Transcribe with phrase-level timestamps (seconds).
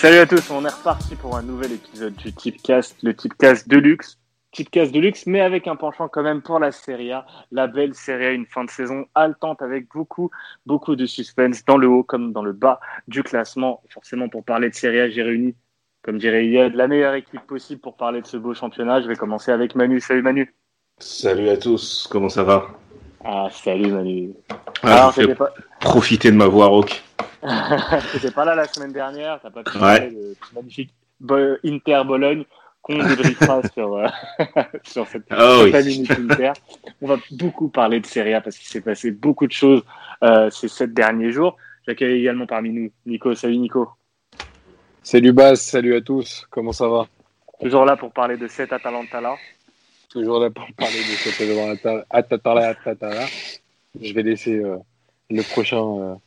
[0.00, 4.18] Salut à tous, on est reparti pour un nouvel épisode du Tipcast, le Tipcast Deluxe.
[4.50, 8.24] Tipcast Deluxe, mais avec un penchant quand même pour la Serie A, la belle Serie
[8.24, 10.30] A, une fin de saison haletante avec beaucoup,
[10.64, 13.82] beaucoup de suspense dans le haut comme dans le bas du classement.
[13.90, 15.54] Forcément, pour parler de Serie A, j'ai réuni,
[16.00, 19.02] comme dirait Yad, la meilleure équipe possible pour parler de ce beau championnat.
[19.02, 20.00] Je vais commencer avec Manu.
[20.00, 20.54] Salut Manu.
[20.98, 22.68] Salut à tous, comment ça va?
[23.22, 24.30] Ah, salut Manu.
[24.82, 25.50] ah, Alors, je pas...
[25.78, 27.02] profiter de ma voix rock.
[28.12, 30.92] T'étais pas là la semaine dernière, t'as pas pu parler de magnifique
[31.64, 32.44] Inter Bologne
[32.82, 34.06] qu'on débriefera sur, euh,
[34.84, 36.06] sur cette, oh, oui.
[36.10, 36.52] Inter.
[37.02, 39.82] On va beaucoup parler de Serie A parce qu'il s'est passé beaucoup de choses
[40.22, 41.56] euh, ces sept derniers jours.
[41.86, 43.34] J'accueille également parmi nous Nico.
[43.34, 43.88] Salut Nico.
[45.02, 46.46] Salut Bas, salut à tous.
[46.50, 47.06] Comment ça va?
[47.60, 49.36] Toujours là pour parler de cette Atalanta-là.
[50.10, 51.40] Toujours là pour parler de cette
[52.10, 53.26] Atalanta-là.
[54.00, 54.76] Je vais laisser euh,
[55.30, 56.18] le prochain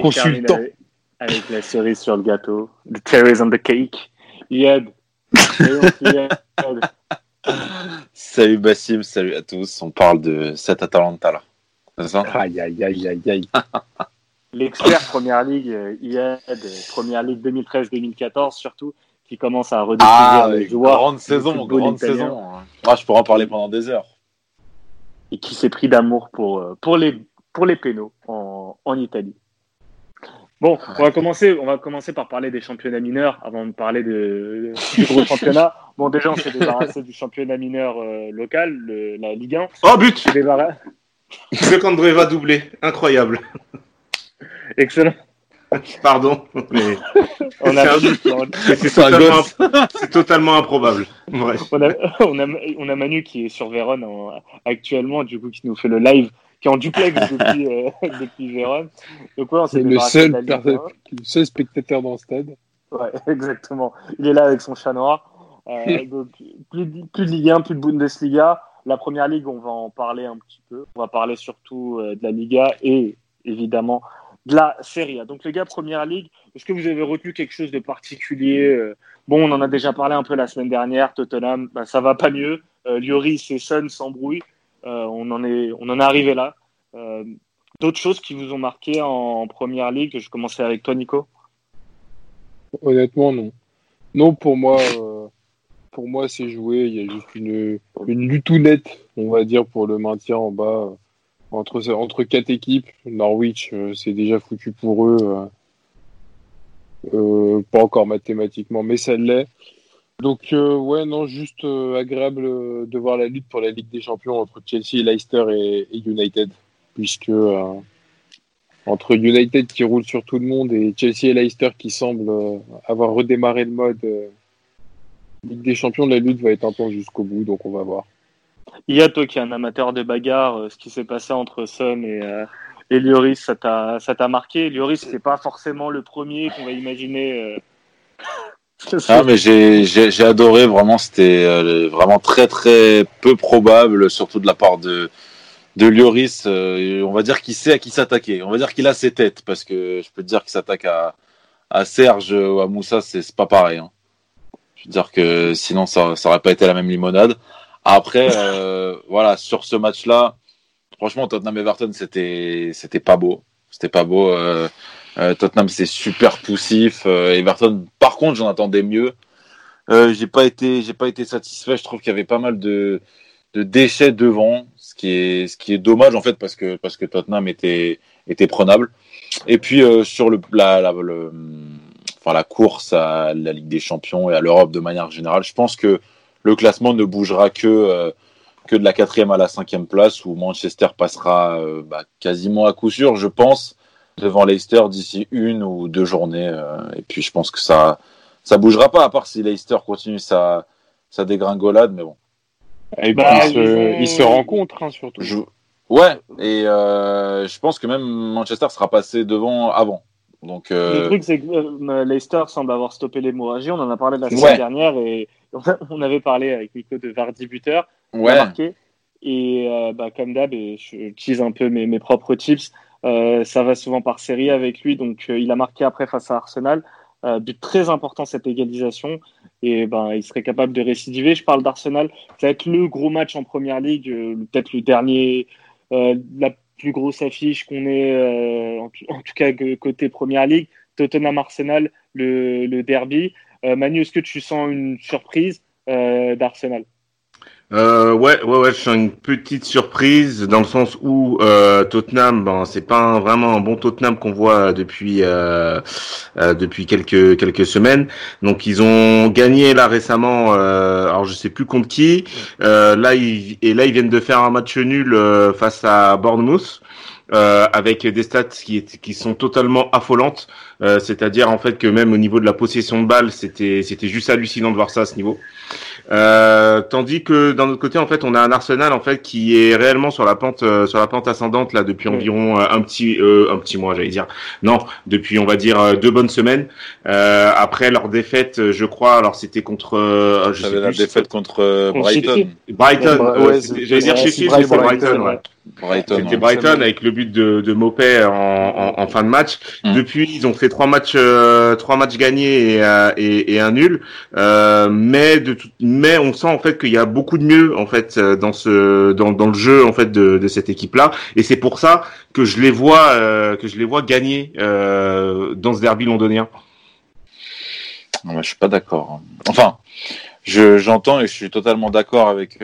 [0.00, 0.54] consultant.
[0.54, 0.74] Avec,
[1.20, 2.70] avec, la cerise sur le gâteau.
[2.90, 4.10] The cherries on the cake.
[4.50, 4.88] Yed.
[8.12, 9.82] salut Bassim, salut à tous.
[9.82, 11.42] On parle de cette Atalanta là.
[11.98, 12.22] C'est ça?
[12.34, 13.48] Aïe, aïe, aïe, aïe, aïe.
[14.52, 16.60] L'expert Première Ligue, Yed,
[16.90, 18.94] Première Ligue 2013-2014 surtout,
[19.28, 20.96] qui commence à redécouvrir ah, les joueurs.
[20.96, 22.14] Grande saison, grande italien.
[22.14, 22.42] saison.
[22.86, 24.06] Ah, je pourrais en parler pendant des heures.
[25.32, 27.20] Et qui s'est pris d'amour pour, pour, les,
[27.52, 29.34] pour les pénaux en, en Italie.
[30.64, 31.58] Bon, on va commencer.
[31.60, 35.74] On va commencer par parler des championnats mineurs avant de parler de, du gros championnat.
[35.98, 39.68] Bon, déjà, on s'est débarrassé du championnat mineur euh, local, le, la Ligue 1.
[39.82, 40.76] Oh but Débarras...
[41.52, 43.40] Le Candré va doubler, incroyable.
[44.78, 45.12] Excellent.
[46.02, 46.96] Pardon, mais
[47.60, 49.42] on a, c'est totalement,
[50.10, 51.06] totalement, improbable.
[51.30, 51.60] Bref.
[51.72, 51.88] On, a,
[52.20, 52.46] on, a,
[52.78, 54.30] on a Manu qui est sur Vérone en,
[54.64, 56.30] actuellement, du coup, qui nous fait le live
[56.64, 58.88] qui est en duplex depuis, euh, depuis Vérone.
[59.36, 60.78] Donc, ouais, c'est le seul, le
[61.22, 62.56] seul spectateur dans le stade.
[62.90, 63.92] Ouais, exactement.
[64.18, 65.30] Il est là avec son chat noir.
[65.68, 66.28] Euh, donc,
[66.70, 68.62] plus, de, plus de Ligue 1, plus de Bundesliga.
[68.86, 70.86] La première ligue, on va en parler un petit peu.
[70.96, 74.00] On va parler surtout euh, de la Liga et évidemment
[74.46, 75.26] de la Serie A.
[75.26, 78.92] Donc, les gars, première ligue, est-ce que vous avez retenu quelque chose de particulier
[79.28, 81.12] Bon, on en a déjà parlé un peu la semaine dernière.
[81.12, 82.62] Tottenham, bah, ça va pas mieux.
[82.86, 84.42] Euh, Lloris et Sun s'embrouillent.
[84.86, 86.54] Euh, on, en est, on en est arrivé là.
[86.94, 87.24] Euh,
[87.80, 91.26] D'autres choses qui vous ont marqué en, première ligue Je commençais avec toi, Nico.
[92.82, 93.52] Honnêtement, non.
[94.14, 95.26] Non, pour moi, euh,
[95.90, 96.84] pour moi, c'est joué.
[96.86, 100.52] Il y a juste une, une lutte nette, on va dire, pour le maintien en
[100.52, 100.92] bas.
[101.50, 105.48] Entre, entre quatre équipes, Norwich, c'est déjà foutu pour eux.
[107.70, 109.48] Pas encore mathématiquement, mais ça l'est.
[110.22, 112.42] Donc, euh, ouais, non, juste agréable
[112.88, 116.50] de voir la lutte pour la Ligue des Champions entre Chelsea, Leicester et, United.
[116.94, 117.32] Puisque
[118.86, 123.10] entre United qui roule sur tout le monde et Chelsea et Leicester qui semblent avoir
[123.10, 124.30] redémarré le mode
[125.44, 128.04] Ligue des Champions, la lutte va être intense jusqu'au bout, donc on va voir.
[128.88, 131.32] Il y a toi qui es un amateur de bagarre, euh, ce qui s'est passé
[131.32, 132.46] entre Son et, euh,
[132.90, 134.70] et Lloris, ça t'a, ça t'a marqué?
[134.70, 137.58] Lloris, c'est pas forcément le premier qu'on va imaginer.
[139.08, 144.54] Ah, mais j'ai, adoré, vraiment, c'était euh, vraiment très très peu probable, surtout de la
[144.54, 145.10] part de,
[145.76, 146.44] de Lloris.
[146.46, 148.42] Euh, on va dire qu'il sait à qui s'attaquer.
[148.42, 150.84] On va dire qu'il a ses têtes, parce que je peux te dire qu'il s'attaque
[150.84, 151.14] à,
[151.70, 153.78] à Serge ou à Moussa, c'est, pas pareil.
[153.78, 153.90] Hein.
[154.76, 157.36] Je veux dire que sinon, ça, ça aurait pas été la même limonade.
[157.84, 160.36] Après, euh, voilà, sur ce match-là,
[160.98, 163.42] franchement, Tottenham Everton, c'était, c'était pas beau.
[163.70, 164.30] C'était pas beau.
[165.18, 167.06] Euh, euh, Tottenham, c'est super poussif.
[167.06, 169.12] Everton, par contre, j'en attendais mieux.
[169.88, 171.76] j'ai pas été, j'ai pas été satisfait.
[171.76, 173.00] Je trouve qu'il y avait pas mal de,
[173.54, 176.96] de déchets devant, ce qui est, ce qui est dommage en fait parce que parce
[176.96, 178.90] que Tottenham était, était prenable.
[179.46, 184.34] Et puis sur le, la, la, enfin la course à la Ligue des Champions et
[184.34, 186.00] à l'Europe de manière générale, je pense que
[186.44, 188.12] le classement ne bougera que, euh,
[188.68, 192.72] que de la quatrième à la cinquième place, où Manchester passera euh, bah, quasiment à
[192.72, 193.76] coup sûr, je pense,
[194.16, 196.48] devant Leicester d'ici une ou deux journées.
[196.48, 197.98] Euh, et puis je pense que ça
[198.44, 200.66] ça bougera pas, à part si Leicester continue sa,
[201.10, 202.16] sa dégringolade, mais bon.
[202.98, 205.22] Et bah, ils, se, ils se rencontrent, hein, surtout.
[205.22, 205.38] Je...
[205.88, 210.02] Ouais, et euh, je pense que même Manchester sera passé devant avant.
[210.42, 211.02] Donc, euh...
[211.02, 213.70] Le truc, c'est que Leicester semble avoir stoppé l'hémorragie.
[213.70, 214.56] On en a parlé la semaine ouais.
[214.56, 215.28] dernière et
[215.90, 217.88] on avait parlé avec Nico de Vardy buteur.
[218.12, 218.34] Ouais.
[218.34, 218.74] Marqué.
[219.22, 222.72] Et euh, bah, comme d'hab, et je utilise un peu mes, mes propres tips.
[223.04, 224.96] Euh, ça va souvent par série avec lui.
[224.96, 226.82] Donc, il a marqué après face à Arsenal.
[227.40, 229.20] but très important cette égalisation.
[229.62, 231.34] Et ben, il serait capable de récidiver.
[231.34, 232.10] Je parle d'Arsenal.
[232.38, 234.10] Ça va être le gros match en première ligue,
[234.52, 235.46] peut-être le dernier,
[235.90, 240.68] la plus grosse affiche qu'on ait, euh, en, tout cas côté Première Ligue.
[240.96, 243.34] Tottenham-Arsenal, le, le, derby.
[243.64, 246.84] Manu, est-ce que tu sens une surprise d'Arsenal?
[247.72, 252.44] Euh, ouais, ouais, ouais, je sens une petite surprise dans le sens où euh, Tottenham,
[252.44, 255.80] ben, c'est pas vraiment un bon Tottenham qu'on voit depuis euh,
[256.36, 258.06] euh, depuis quelques quelques semaines.
[258.42, 262.24] Donc ils ont gagné là récemment, euh, alors je sais plus contre qui.
[262.60, 265.16] là, ils, et là ils viennent de faire un match nul
[265.56, 266.80] face à Bournemouth.
[267.32, 270.46] Euh, avec des stats qui, qui sont totalement affolantes.
[270.82, 274.08] Euh, C'est-à-dire en fait que même au niveau de la possession de balle, c'était c'était
[274.08, 275.38] juste hallucinant de voir ça à ce niveau.
[276.10, 279.58] Euh, tandis que d'un autre côté, en fait, on a un Arsenal en fait qui
[279.58, 282.82] est réellement sur la pente euh, sur la pente ascendante là depuis environ euh, un
[282.82, 284.26] petit un petit mois, j'allais dire.
[284.62, 286.66] Non, depuis on va dire deux bonnes semaines.
[287.04, 289.16] après leur défaite, je crois.
[289.16, 290.52] Alors c'était contre.
[290.52, 292.48] je sais la défaite contre Brighton.
[292.68, 293.46] Brighton.
[293.46, 294.76] Ouais, j'allais dire chez Brighton.
[294.76, 295.38] Brighton ouais.
[295.80, 299.58] Brighton, C'était Brighton avec le but de, de Mopé en, en, en, fin de match.
[299.82, 299.94] Mm.
[299.94, 303.72] Depuis, ils ont fait trois matchs, euh, trois matchs gagnés et, euh, et, et un
[303.72, 304.00] nul.
[304.36, 307.76] Euh, mais de tout, mais on sent en fait qu'il y a beaucoup de mieux
[307.78, 311.10] en fait dans ce dans, dans le jeu en fait de, de cette équipe-là.
[311.36, 312.02] Et c'est pour ça
[312.32, 316.48] que je les vois euh, que je les vois gagner dans ce derby londonien.
[318.24, 319.20] Non, je suis pas d'accord.
[319.48, 319.76] Enfin,
[320.42, 322.58] je j'entends et je suis totalement d'accord avec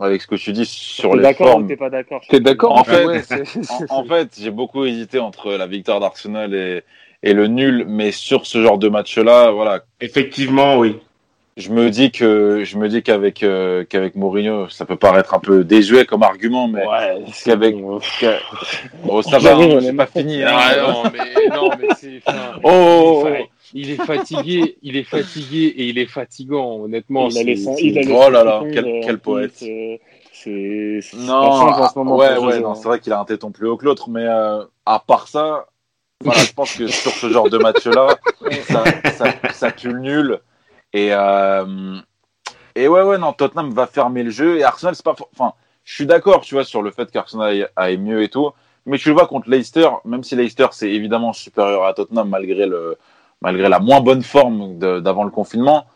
[0.00, 1.66] avec ce que tu dis sur les formes.
[1.68, 3.26] T'es pas d'accord T'es d'accord En fait,
[3.90, 6.82] en, fait j'ai beaucoup hésité entre la victoire d'Arsenal et,
[7.22, 9.84] et le nul, mais sur ce genre de match-là, voilà.
[10.00, 10.96] Effectivement, oui.
[11.56, 15.40] Je me dis que je me dis qu'avec euh, qu'avec Mourinho, ça peut paraître un
[15.40, 20.42] peu désuet comme argument, mais ouais, qu'avec oh, ça va, on n'est pas fini.
[20.42, 20.48] Hein.
[20.52, 22.22] Ah, non, mais non, mais c'est.
[22.28, 22.32] oh,
[22.62, 23.44] oh, oh
[23.74, 27.28] il est fatigué, il est fatigué et il est fatigant, honnêtement.
[27.28, 29.52] Il a les, oh là là, quel, quel poète.
[29.54, 30.00] C'est
[31.14, 34.24] non, ouais, ouais, non, c'est vrai qu'il a un téton plus haut que l'autre, mais
[34.24, 35.66] euh, à part ça,
[36.22, 38.18] je pense que sur ce genre de match-là,
[39.52, 40.40] ça tue le nul.
[40.92, 41.96] Et, euh,
[42.74, 45.94] et ouais, ouais, non, Tottenham va fermer le jeu et Arsenal, c'est pas, enfin, je
[45.94, 48.50] suis d'accord, tu vois, sur le fait qu'Arsenal aille mieux et tout,
[48.86, 52.66] mais tu le vois contre Leicester, même si Leicester c'est évidemment supérieur à Tottenham malgré
[52.66, 52.98] le,
[53.40, 55.86] malgré la moins bonne forme d'avant le confinement,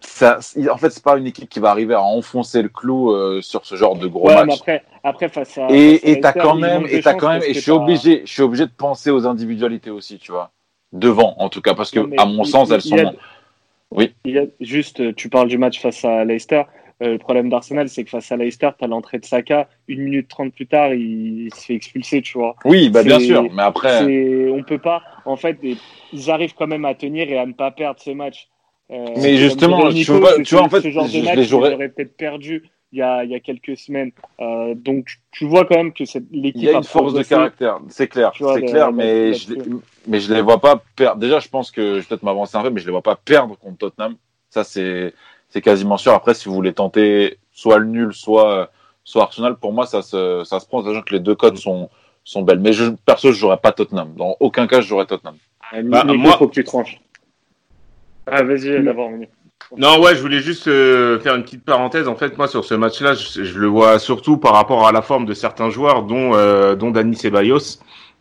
[0.00, 0.38] ça,
[0.70, 3.64] en fait, c'est pas une équipe qui va arriver à enfoncer le clou euh, sur
[3.66, 4.60] ce genre de gros ouais, match.
[4.60, 5.68] après, après, face à.
[5.70, 8.66] Et t'as quand même, et as quand même, et je suis obligé, je suis obligé
[8.66, 10.52] de penser aux individualités aussi, tu vois,
[10.92, 13.14] devant en tout cas, parce que à mon sens, elles sont.
[13.90, 14.14] Oui.
[14.24, 16.62] Il a, juste, tu parles du match face à Leicester.
[17.02, 20.02] Euh, le problème d'Arsenal, c'est que face à Leicester, tu as l'entrée de Saka, une
[20.02, 22.54] minute trente plus tard, il, se fait expulser, tu vois.
[22.64, 24.04] Oui, bah bien sûr, mais après.
[24.50, 25.02] On peut pas.
[25.24, 25.58] En fait,
[26.12, 28.48] ils arrivent quand même à tenir et à ne pas perdre ce match.
[28.90, 32.16] Euh, mais justement, tu, vois, tu vois, en fait, ce genre de match, j'aurais peut-être
[32.16, 34.10] perdu il y, a, il y a quelques semaines.
[34.40, 36.02] Euh, donc, tu vois quand même que
[36.32, 36.56] l'équipe.
[36.56, 39.54] Il y a une force de caractère, c'est clair, c'est clair, mais je,
[40.08, 41.20] mais je les vois pas perdre.
[41.20, 43.16] Déjà, je pense que je vais peut-être m'avancer un peu, mais je les vois pas
[43.16, 44.16] perdre contre Tottenham.
[44.48, 45.14] Ça, c'est
[45.48, 46.12] c'est quasiment sûr.
[46.12, 48.70] Après, si vous voulez tenter soit le nul, soit
[49.04, 51.90] soit Arsenal, pour moi, ça se ça se prend, sachant que les deux codes sont
[52.24, 52.58] sont belles.
[52.58, 54.14] Mais je, perso, je jouerais pas Tottenham.
[54.16, 55.36] Dans aucun cas, je jouerais Tottenham.
[55.72, 57.00] Ah, bah, moi, faut que tu tranches.
[58.30, 59.10] Ah, vas-y, d'abord.
[59.76, 62.08] Non, ouais, je voulais juste euh, faire une petite parenthèse.
[62.08, 65.26] En fait, moi, sur ce match-là, je, le vois surtout par rapport à la forme
[65.26, 67.78] de certains joueurs, dont euh, dont Dani Ceballos.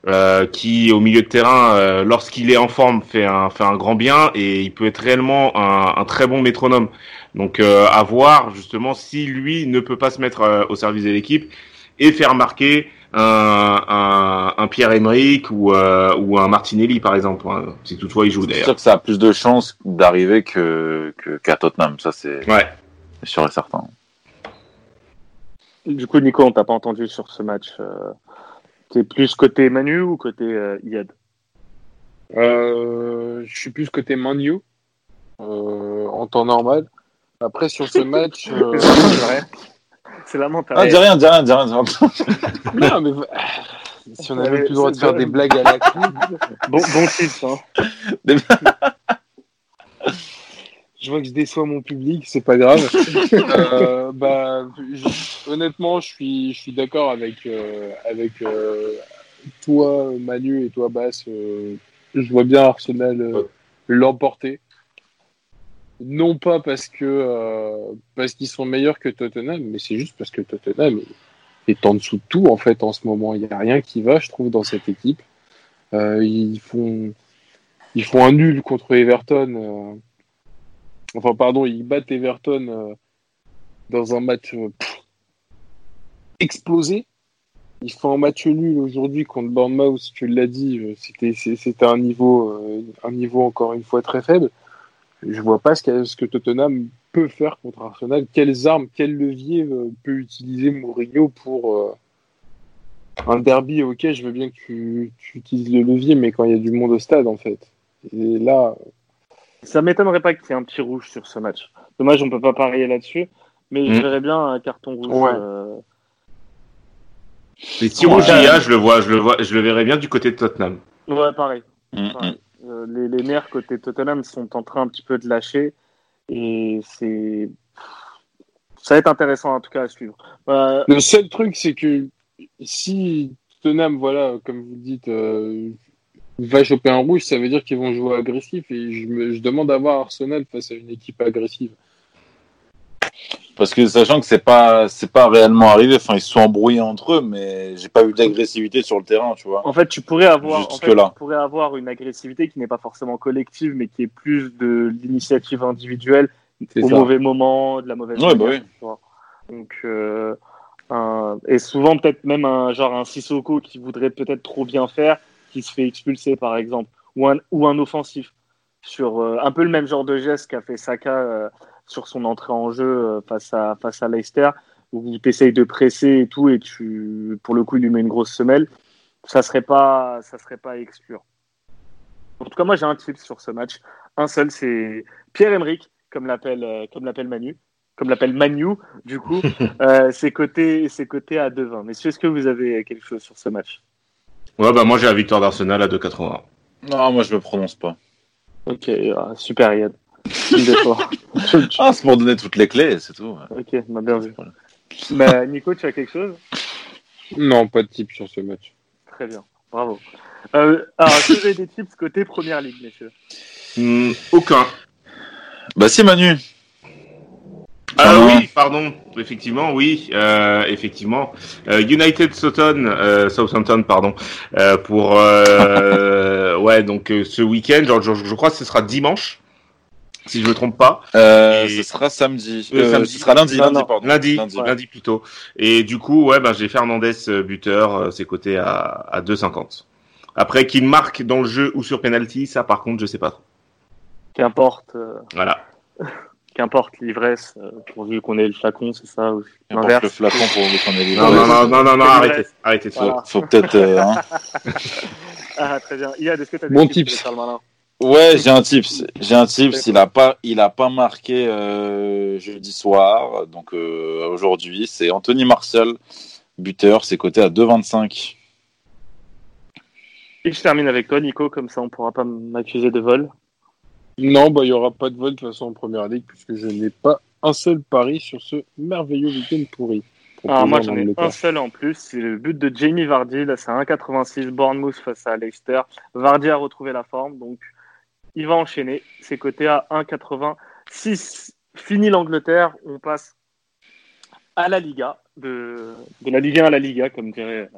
[0.08, 3.76] Euh, qui au milieu de terrain, euh, lorsqu'il est en forme, fait un, fait un
[3.76, 6.88] grand bien et il peut être réellement un, un très bon métronome.
[7.36, 11.04] Donc euh, à voir justement si lui ne peut pas se mettre euh, au service
[11.04, 11.52] de l'équipe
[12.00, 17.98] et faire marquer un, un, un Pierre-Emerick ou, ou un Martinelli par exemple, hein, si
[17.98, 18.60] toutefois il joue d'ailleurs.
[18.60, 21.14] C'est sûr que ça a plus de chances d'arriver que
[21.44, 22.68] qu'à Tottenham, ça c'est ouais.
[23.24, 23.84] sûr et certain.
[25.86, 27.74] Du coup, Nico, on t'a pas entendu sur ce match.
[28.90, 31.12] T'es plus côté Manu ou côté euh, Yad
[32.36, 34.54] euh, Je suis plus côté Manu
[35.40, 36.88] euh, en temps normal.
[37.40, 38.80] Après, sur ce match, euh,
[40.30, 40.80] c'est lamentable.
[40.80, 41.66] Ah, dis rien, dis rien, dis rien.
[42.74, 43.12] non, mais
[44.14, 46.02] si on avait plus le droit de faire des blagues à la con.
[46.70, 47.58] bon, bon titre, hein.
[51.00, 52.88] je vois que je déçois mon public, c'est pas grave.
[53.34, 54.68] euh, bah,
[55.48, 58.94] honnêtement, je suis, je suis d'accord avec, euh, avec euh,
[59.64, 61.26] toi, Manu, et toi, Bass.
[61.28, 61.76] Euh,
[62.14, 63.46] je vois bien Arsenal
[63.88, 64.60] l'emporter.
[66.02, 70.42] Non pas parce que parce qu'ils sont meilleurs que Tottenham, mais c'est juste parce que
[70.42, 71.02] Tottenham
[71.68, 73.34] est en dessous de tout en fait en ce moment.
[73.34, 75.22] Il n'y a rien qui va, je trouve, dans cette équipe.
[75.94, 77.14] ils font
[77.96, 80.00] ils font un nul contre Everton
[81.16, 82.94] Enfin, pardon, ils battent Everton euh,
[83.90, 84.70] dans un match euh,
[86.40, 87.08] explosé.
[87.82, 92.52] ils font un match nul aujourd'hui contre Bournemouth, tu l'as dit, euh, c'était un niveau
[92.52, 94.52] euh, un niveau encore une fois très faible.
[95.28, 98.26] Je vois pas ce que, ce que Tottenham peut faire contre Arsenal.
[98.32, 101.98] Quelles armes, quel levier euh, peut utiliser Mourinho pour
[103.28, 103.84] un derby?
[103.84, 106.58] Ok, je veux bien que tu, tu, utilises le levier, mais quand il y a
[106.58, 107.60] du monde au stade, en fait.
[108.14, 108.76] Et là,
[109.64, 111.70] ça m'étonnerait pas qu'il y ait un petit rouge sur ce match.
[111.98, 113.30] Dommage, on peut pas parier là-dessus,
[113.72, 114.02] mais je mm.
[114.02, 115.08] verrais bien un carton rouge.
[115.08, 115.32] Ouais.
[117.82, 120.32] Les tirs rouges, je le vois, je le vois, je le verrais bien du côté
[120.32, 120.80] de Tottenham.
[121.08, 121.62] Ouais, pareil.
[121.92, 122.36] Mm, mm.
[122.88, 125.74] Les, les nerfs côté Tottenham sont en train un petit peu de lâcher
[126.30, 127.50] et c'est
[128.82, 130.16] ça va être intéressant en tout cas à suivre.
[130.48, 132.08] Euh, le seul truc, c'est que
[132.62, 135.70] si Tottenham, voilà, comme vous dites, euh,
[136.40, 139.40] va choper un rouge, ça veut dire qu'ils vont jouer agressif et je, me, je
[139.40, 141.72] demande à voir Arsenal face à une équipe agressive.
[143.60, 146.80] Parce que sachant que c'est pas c'est pas réellement arrivé, enfin ils se sont embrouillés
[146.80, 149.68] entre eux, mais j'ai pas eu d'agressivité sur le terrain, tu vois.
[149.68, 152.78] En fait, tu pourrais avoir, en fait, tu pourrais avoir une agressivité qui n'est pas
[152.78, 156.30] forcément collective, mais qui est plus de l'initiative individuelle
[156.82, 158.62] au mauvais moment, de la mauvaise ouais, bah oui.
[159.50, 160.36] Donc euh,
[160.90, 165.18] un, et souvent peut-être même un genre un Sissoko qui voudrait peut-être trop bien faire,
[165.52, 168.34] qui se fait expulser par exemple, ou un ou un offensif
[168.82, 171.14] sur euh, un peu le même genre de geste qu'a fait Saka.
[171.14, 171.50] Euh,
[171.90, 174.52] sur son entrée en jeu euh, face à, face à Leicester,
[174.94, 178.00] où tu essayes de presser et tout, et tu, pour le coup, il lui met
[178.00, 178.68] une grosse semelle,
[179.26, 181.24] ça serait pas, ça serait pas à exclure.
[182.40, 183.80] En tout cas, moi, j'ai un tip sur ce match.
[184.16, 185.04] Un seul, c'est
[185.34, 187.58] Pierre-Emerick, comme l'appelle, euh, comme l'appelle Manu,
[187.96, 189.42] comme l'appelle Manu, du coup,
[189.82, 191.84] euh, c'est côté, c'est côté à 2-20.
[191.84, 193.82] Messieurs, est-ce que vous avez quelque chose sur ce match?
[194.58, 196.42] Ouais, bah moi, j'ai la victoire d'Arsenal à 2-80.
[196.90, 197.98] Non, moi, je me prononce pas.
[198.66, 199.94] Ok, ah, super, Yann.
[201.80, 203.38] ah, c'est pour donner toutes les clés, c'est tout.
[203.50, 204.34] Ok, bah, bien vu.
[205.12, 206.36] Bah, Nico, tu as quelque chose?
[207.38, 208.74] Non, pas de tips sur ce match.
[209.12, 210.00] Très bien, bravo.
[210.56, 213.12] Euh, alors, est-ce que vous avez des tips côté Première Ligue, messieurs?
[213.78, 214.66] Hmm, Aucun.
[215.76, 216.36] Bah si, Manu.
[217.98, 218.94] Ah oui, pardon.
[219.18, 221.34] Effectivement, oui, euh, effectivement.
[221.68, 224.14] Euh, United Southampton, Southampton, pardon,
[224.86, 225.12] pour
[226.64, 229.40] ouais, donc ce week-end, genre, je, je, crois que ce sera dimanche
[230.26, 231.02] si je me trompe pas.
[231.16, 232.70] Euh, Ce sera samedi.
[232.74, 233.12] Euh, samedi.
[233.14, 234.08] Ce sera lundi, lundi, pardon.
[234.08, 235.24] Lundi, lundi, plutôt.
[235.56, 238.68] Et du coup, ouais, ben j'ai Fernandez euh, buteur, euh, c'est coté à,
[239.12, 239.86] à 2,50.
[240.36, 243.32] Après, qu'il marque dans le jeu ou sur penalty, ça par contre, je sais pas
[243.32, 243.42] trop.
[244.34, 244.96] Qu'importe.
[245.34, 245.66] Voilà.
[246.56, 247.54] Qu'importe l'ivresse,
[247.94, 251.32] pourvu qu'on ait le flacon, c'est ça ou Qu'importe le flacon pourvu qu'on ait l'ivresse.
[251.32, 252.90] Non, non, non, non, non, arrêtez, arrêtez.
[252.92, 253.76] Faut, faut peut-être.
[253.76, 254.16] hein.
[255.58, 256.12] ah, très bien.
[256.20, 257.24] Yann, est-ce que tu as des bon tips
[258.00, 259.04] Ouais, j'ai un tips.
[259.20, 259.88] J'ai un tips.
[259.88, 264.88] Il a pas, il a pas marqué euh, jeudi soir, donc euh, aujourd'hui.
[264.88, 265.94] C'est Anthony Martial,
[266.58, 267.04] buteur.
[267.04, 268.36] C'est coté à 2,25.
[270.46, 271.50] Et je termine avec toi, Nico.
[271.50, 273.30] Comme ça, on pourra pas m'accuser de vol.
[274.20, 276.54] Non, bah il y aura pas de vol de toute façon en première ligue puisque
[276.56, 280.04] je n'ai pas un seul pari sur ce merveilleux week-end pourri.
[280.48, 283.58] Ah, moi j'en ai un seul en plus, c'est le but de Jamie Vardy, là
[283.58, 285.82] c'est 1,86 Bournemouth face à Leicester.
[286.14, 287.60] Vardy a retrouvé la forme, donc
[288.40, 289.04] il va enchaîner.
[289.20, 291.52] C'est coté à 1,86.
[291.76, 293.36] Fini l'Angleterre, on passe
[294.56, 295.94] à la Liga, de,
[296.26, 297.70] la Ligue 1 à la Liga, comme dirait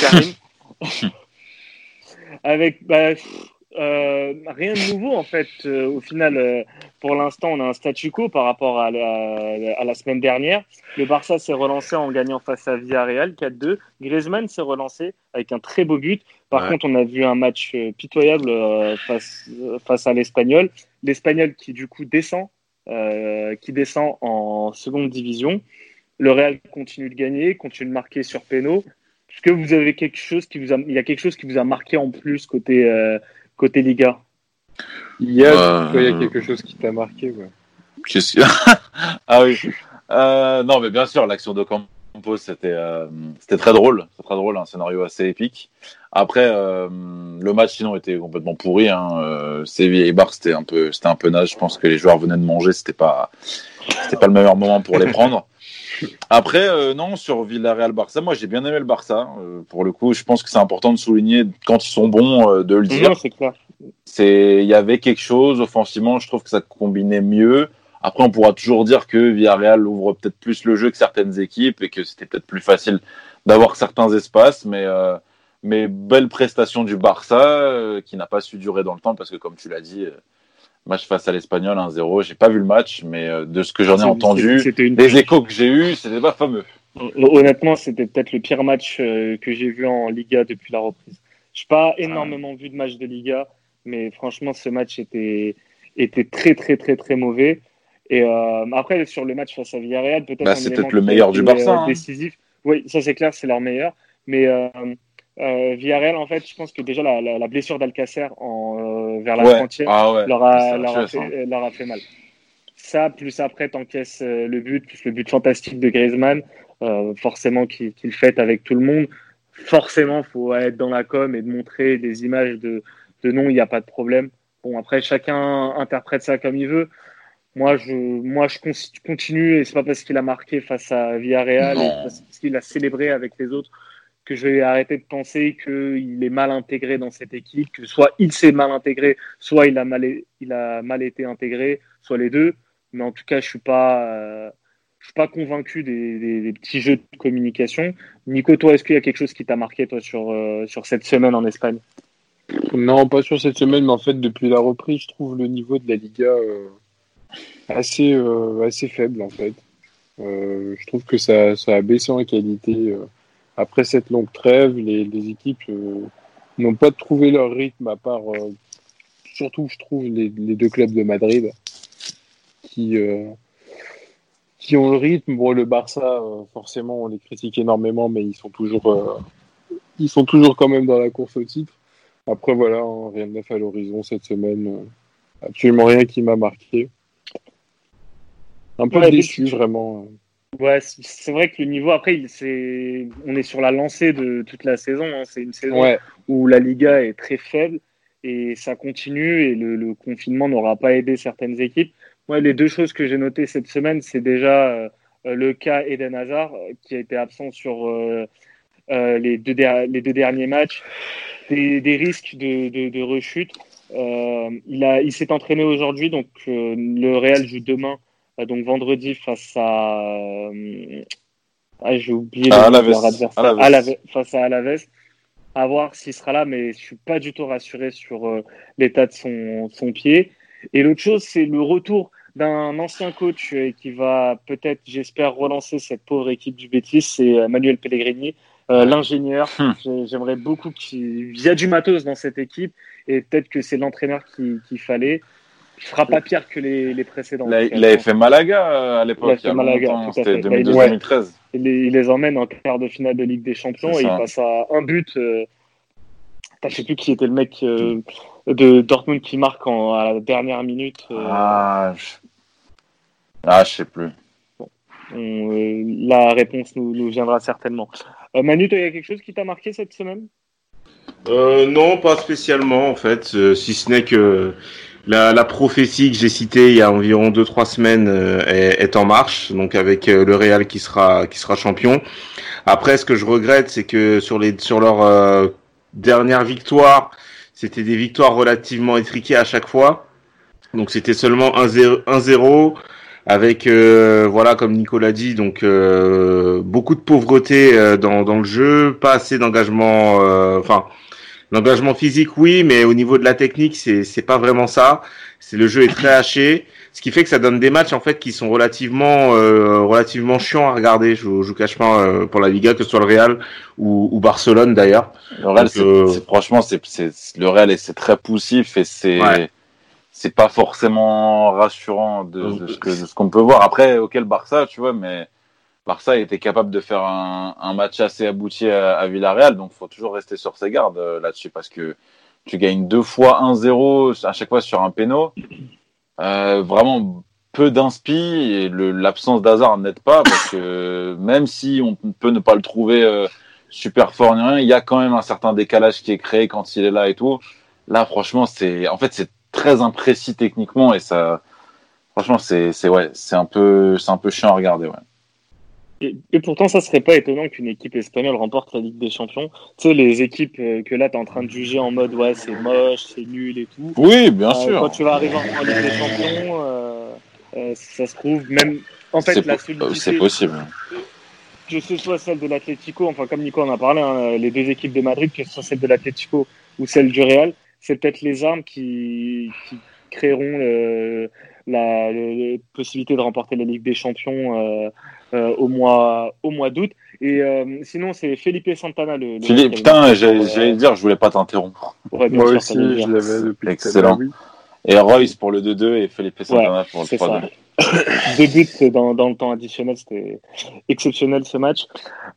[0.00, 0.32] Karim.
[2.44, 3.14] Avec bah,
[3.76, 5.48] euh, rien de nouveau en fait.
[5.66, 6.62] Euh, au final, euh,
[7.00, 10.62] pour l'instant, on a un statu quo par rapport à la, à la semaine dernière.
[10.96, 13.78] Le Barça s'est relancé en gagnant face à Villarreal 4-2.
[14.00, 16.22] Griezmann s'est relancé avec un très beau but.
[16.58, 20.70] Par contre, on a vu un match euh, pitoyable euh, face, euh, face à l'Espagnol.
[21.02, 22.46] L'Espagnol qui du coup descend,
[23.60, 25.60] qui descend en seconde division.
[26.18, 28.84] Le Real continue de gagner, continue de marquer sur Péno.
[29.28, 31.46] Est-ce que vous avez quelque chose qui vous a, il y a quelque chose qui
[31.46, 33.18] vous a marqué en plus côté
[33.56, 34.20] côté Liga?
[35.18, 37.48] Il y a, il y a quelque chose qui t'a marqué, ouais.
[39.26, 39.58] ah oui.
[40.10, 41.64] non, mais bien sûr, l'action de
[42.36, 42.76] C'était
[43.40, 45.70] c'était très drôle, c'est très drôle, un scénario assez épique.
[46.12, 46.88] Après, euh,
[47.40, 48.88] le match sinon était complètement pourri.
[48.88, 49.08] Hein.
[49.14, 51.50] Euh, Séville et Bar, c'était un peu, c'était un peu naze.
[51.50, 53.30] Je pense que les joueurs venaient de manger, c'était pas,
[54.04, 55.46] c'était pas le meilleur moment pour les prendre.
[56.30, 59.28] Après, euh, non, sur Villarreal-Barça, moi j'ai bien aimé le Barça.
[59.40, 62.48] Euh, pour le coup, je pense que c'est important de souligner quand ils sont bons
[62.48, 63.12] euh, de le dire.
[64.04, 66.18] C'est, il y avait quelque chose offensivement.
[66.18, 67.68] Je trouve que ça combinait mieux.
[68.06, 71.82] Après, on pourra toujours dire que Villarreal ouvre peut-être plus le jeu que certaines équipes
[71.82, 73.00] et que c'était peut-être plus facile
[73.46, 74.86] d'avoir certains espaces, mais
[75.64, 79.30] mais belle prestation du Barça euh, qui n'a pas su durer dans le temps parce
[79.30, 80.10] que comme tu l'as dit, euh,
[80.86, 82.22] match face à l'Espagnol 1-0.
[82.22, 85.42] J'ai pas vu le match, mais euh, de ce que j'en ai entendu, les échos
[85.42, 86.64] que j'ai eus, c'était pas fameux.
[87.16, 91.20] Honnêtement, c'était peut-être le pire match que j'ai vu en Liga depuis la reprise.
[91.54, 93.48] Je n'ai pas énormément vu de matchs de Liga,
[93.84, 95.56] mais franchement, ce match était,
[95.96, 97.62] était très, très, très, très mauvais.
[98.14, 100.44] Et euh, après, sur le match face à Villarreal, peut-être.
[100.44, 101.72] Bah, c'est peut-être le meilleur du Barça.
[101.72, 101.86] Euh, hein.
[101.88, 102.38] Décisif.
[102.64, 103.92] Oui, ça c'est clair, c'est leur meilleur.
[104.28, 109.20] Mais euh, Villarreal, en fait, je pense que déjà la, la, la blessure d'Alcacer en,
[109.20, 111.98] vers la frontière ah leur, a, leur, a fait, leur, a fait, mal.
[112.76, 116.42] Ça, plus après, t'encaisses le but, plus le but fantastique de Griezmann,
[117.16, 119.08] forcément qu'il qu fête avec tout le monde.
[119.50, 122.84] Forcément, faut être dans la com et de montrer des images de,
[123.24, 124.30] de non, il n'y a pas de problème.
[124.62, 126.88] Bon, après, chacun interprète ça comme il veut.
[127.56, 128.58] Moi, je, moi, je
[129.06, 132.60] continue, et c'est pas parce qu'il a marqué face à Villarreal, et parce qu'il a
[132.60, 133.70] célébré avec les autres,
[134.24, 138.12] que je vais arrêter de penser qu'il est mal intégré dans cette équipe, que soit
[138.18, 140.04] il s'est mal intégré, soit il a mal,
[140.40, 142.54] il a mal été intégré, soit les deux.
[142.92, 144.50] Mais en tout cas, je suis pas, euh,
[144.98, 147.94] je suis pas convaincu des, des, des, petits jeux de communication.
[148.26, 150.86] Nico, toi, est-ce qu'il y a quelque chose qui t'a marqué toi sur euh, sur
[150.86, 151.78] cette semaine en Espagne?
[152.72, 155.78] Non, pas sur cette semaine, mais en fait, depuis la reprise, je trouve le niveau
[155.78, 156.24] de la Liga.
[156.24, 156.68] Euh
[157.68, 159.54] assez, euh, assez faible en fait.
[160.20, 162.74] Euh, je trouve que ça, ça, a baissé en qualité.
[162.74, 163.06] Euh.
[163.56, 165.70] après cette longue trêve, les, les équipes
[166.58, 168.22] n'ont pas trouvé leur rythme à part,
[169.34, 171.50] surtout je trouve, les, les, deux clubs de Madrid
[172.62, 172.96] qui,
[174.58, 175.36] qui ont le rythme.
[175.36, 176.22] Bon, le Barça,
[176.52, 179.20] forcément, on les critique énormément, mais ils sont toujours,
[179.98, 181.72] ils sont toujours quand même dans la course au titre.
[182.26, 184.86] Après, voilà, hein, rien de neuf à l'horizon cette semaine.
[185.42, 186.88] absolument rien qui m'a marqué.
[188.78, 190.06] Un peu ouais, déçu, vraiment.
[190.58, 194.42] Ouais, c'est vrai que le niveau, après, il, est, on est sur la lancée de
[194.42, 195.04] toute la saison.
[195.04, 195.22] Hein.
[195.24, 195.98] C'est une saison ouais.
[196.28, 197.80] où la Liga est très faible
[198.22, 201.92] et ça continue et le, le confinement n'aura pas aidé certaines équipes.
[202.28, 204.88] Moi, les deux choses que j'ai notées cette semaine, c'est déjà euh,
[205.24, 208.26] le cas Eden Hazard qui a été absent sur euh,
[208.90, 210.82] euh, les, deux les deux derniers matchs,
[211.50, 213.52] des, des risques de, de, de rechute.
[213.90, 217.98] Il il s'est entraîné aujourd'hui, donc le Real joue demain
[218.38, 220.00] donc vendredi face à
[220.50, 221.04] euh,
[221.82, 223.96] ah, j'ai oublié ah, leur adversaire Alaves.
[224.12, 224.84] face à Alaves
[225.54, 228.44] à voir s'il sera là mais je suis pas du tout rassuré sur euh,
[228.78, 230.32] l'état de son, son pied
[230.72, 236.04] et l'autre chose c'est le retour d'un ancien coach qui va peut-être j'espère relancer cette
[236.04, 238.34] pauvre équipe du Betis c'est Manuel Pellegrini
[238.70, 239.50] euh, l'ingénieur.
[239.58, 239.72] Hmm.
[240.06, 242.72] J'aimerais beaucoup qu'il y a du matos dans cette équipe
[243.06, 245.20] et peut-être que c'est l'entraîneur qu'il qu fallait.
[245.78, 247.46] Il fera pas pire que les, les précédents.
[247.50, 249.30] Il, il avait fait Malaga euh, à l'époque.
[249.30, 251.32] Il a fait Malaga, c'était 2012-2013.
[251.52, 254.08] Il, les, il, les emmène en quart de finale de Ligue des Champions et il
[254.08, 255.08] passe à un but.
[255.16, 255.44] Euh,
[256.66, 258.00] je sais plus qui était le mec euh,
[258.46, 261.04] de Dortmund qui marque en, à la dernière minute.
[261.10, 261.26] Euh...
[261.28, 262.06] Ah, je...
[263.42, 264.08] ah, je sais plus.
[264.58, 264.68] Bon.
[265.14, 267.88] On, euh, la réponse nous, nous viendra certainement.
[268.34, 270.26] Euh, Manu, il y a quelque chose qui t'a marqué cette semaine?
[271.26, 274.54] Non, pas spécialement en fait, si ce n'est que
[275.06, 278.96] la, la, prophétie que j'ai citée il y a environ 2-3 semaines euh, est, est,
[278.96, 282.00] en marche, donc avec euh, le Real qui sera qui sera champion.
[282.66, 285.48] Après, ce que je regrette, c'est que sur les sur leur euh,
[285.92, 287.10] dernière victoire,
[287.52, 290.06] c'était des victoires relativement étriquées à chaque fois.
[290.72, 292.74] Donc c'était seulement 1-0
[293.26, 298.96] avec euh, voilà comme Nicolas dit donc euh, beaucoup de pauvreté dans, dans le jeu,
[299.00, 300.16] pas assez d'engagement
[300.58, 300.86] enfin
[301.54, 305.02] L'engagement physique, oui, mais au niveau de la technique, c'est c'est pas vraiment ça.
[305.38, 308.00] C'est le jeu est très haché, ce qui fait que ça donne des matchs en
[308.00, 311.14] fait qui sont relativement euh, relativement chiants à regarder.
[311.14, 313.38] Je, je vous cache pas euh, pour la Liga que ce soit le Real
[313.78, 315.12] ou, ou Barcelone d'ailleurs.
[315.40, 316.08] Le Real, c'est euh...
[316.26, 316.80] franchement, c'est
[317.36, 319.48] le Real et c'est très poussif et c'est ouais.
[320.10, 323.62] c'est pas forcément rassurant de, de ce que de ce qu'on peut voir.
[323.62, 325.28] Après, auquel Barça, tu vois, mais
[325.86, 329.86] Barça était capable de faire un, un match assez abouti à, à Villarreal, donc faut
[329.86, 331.96] toujours rester sur ses gardes euh, là-dessus parce que
[332.46, 335.32] tu gagnes deux fois 1-0 à chaque fois sur un péno.
[336.20, 342.30] Euh, vraiment peu d'inspi et l'absence d'hasard n'aide pas parce que même si on peut
[342.30, 343.26] ne pas le trouver euh,
[343.70, 346.48] super fort ni rien, il y a quand même un certain décalage qui est créé
[346.48, 347.38] quand il est là et tout.
[347.88, 351.42] Là, franchement, c'est en fait c'est très imprécis techniquement et ça,
[352.12, 354.86] franchement, c'est ouais, c'est un peu c'est un peu chiant à regarder.
[354.86, 354.94] Ouais.
[356.00, 359.50] Et, et, pourtant, ça serait pas étonnant qu'une équipe espagnole remporte la Ligue des Champions.
[359.78, 362.14] Tu sais, les équipes euh, que là, tu es en train de juger en mode
[362.14, 363.92] ouais, c'est moche, c'est nul et tout.
[363.96, 364.80] Oui, bien euh, sûr.
[364.80, 367.10] Quand tu vas arriver en, en Ligue des Champions, euh,
[367.56, 368.80] euh, ça se trouve, même.
[369.12, 369.94] En fait, la solidité.
[369.94, 370.66] C'est possible.
[371.70, 374.68] Que ce soit celle de l'Atlético, enfin, comme Nico en a parlé, hein, les deux
[374.68, 376.46] équipes de Madrid, que ce soit celle de l'Atlético
[376.78, 379.76] ou celle du Real, c'est peut-être les armes qui, qui
[380.10, 381.30] créeront le,
[381.66, 384.90] la, la, possibilité de remporter la Ligue des Champions
[385.34, 386.90] au mois, au mois d'août.
[387.20, 387.42] Et
[387.82, 389.16] sinon, c'est Felipe Santana.
[389.16, 391.96] Le, le Philippe, putain, j'allais dire, je voulais pas t'interrompre.
[392.12, 394.18] Ouais, Moi sûr, aussi, je l'avais depuis Excellent.
[394.86, 397.50] Et Royce pour le 2-2 et Felipe Santana pour le 3-2.
[398.38, 400.40] Deux buts dans, dans, le temps additionnel, c'était
[400.88, 401.86] exceptionnel ce match.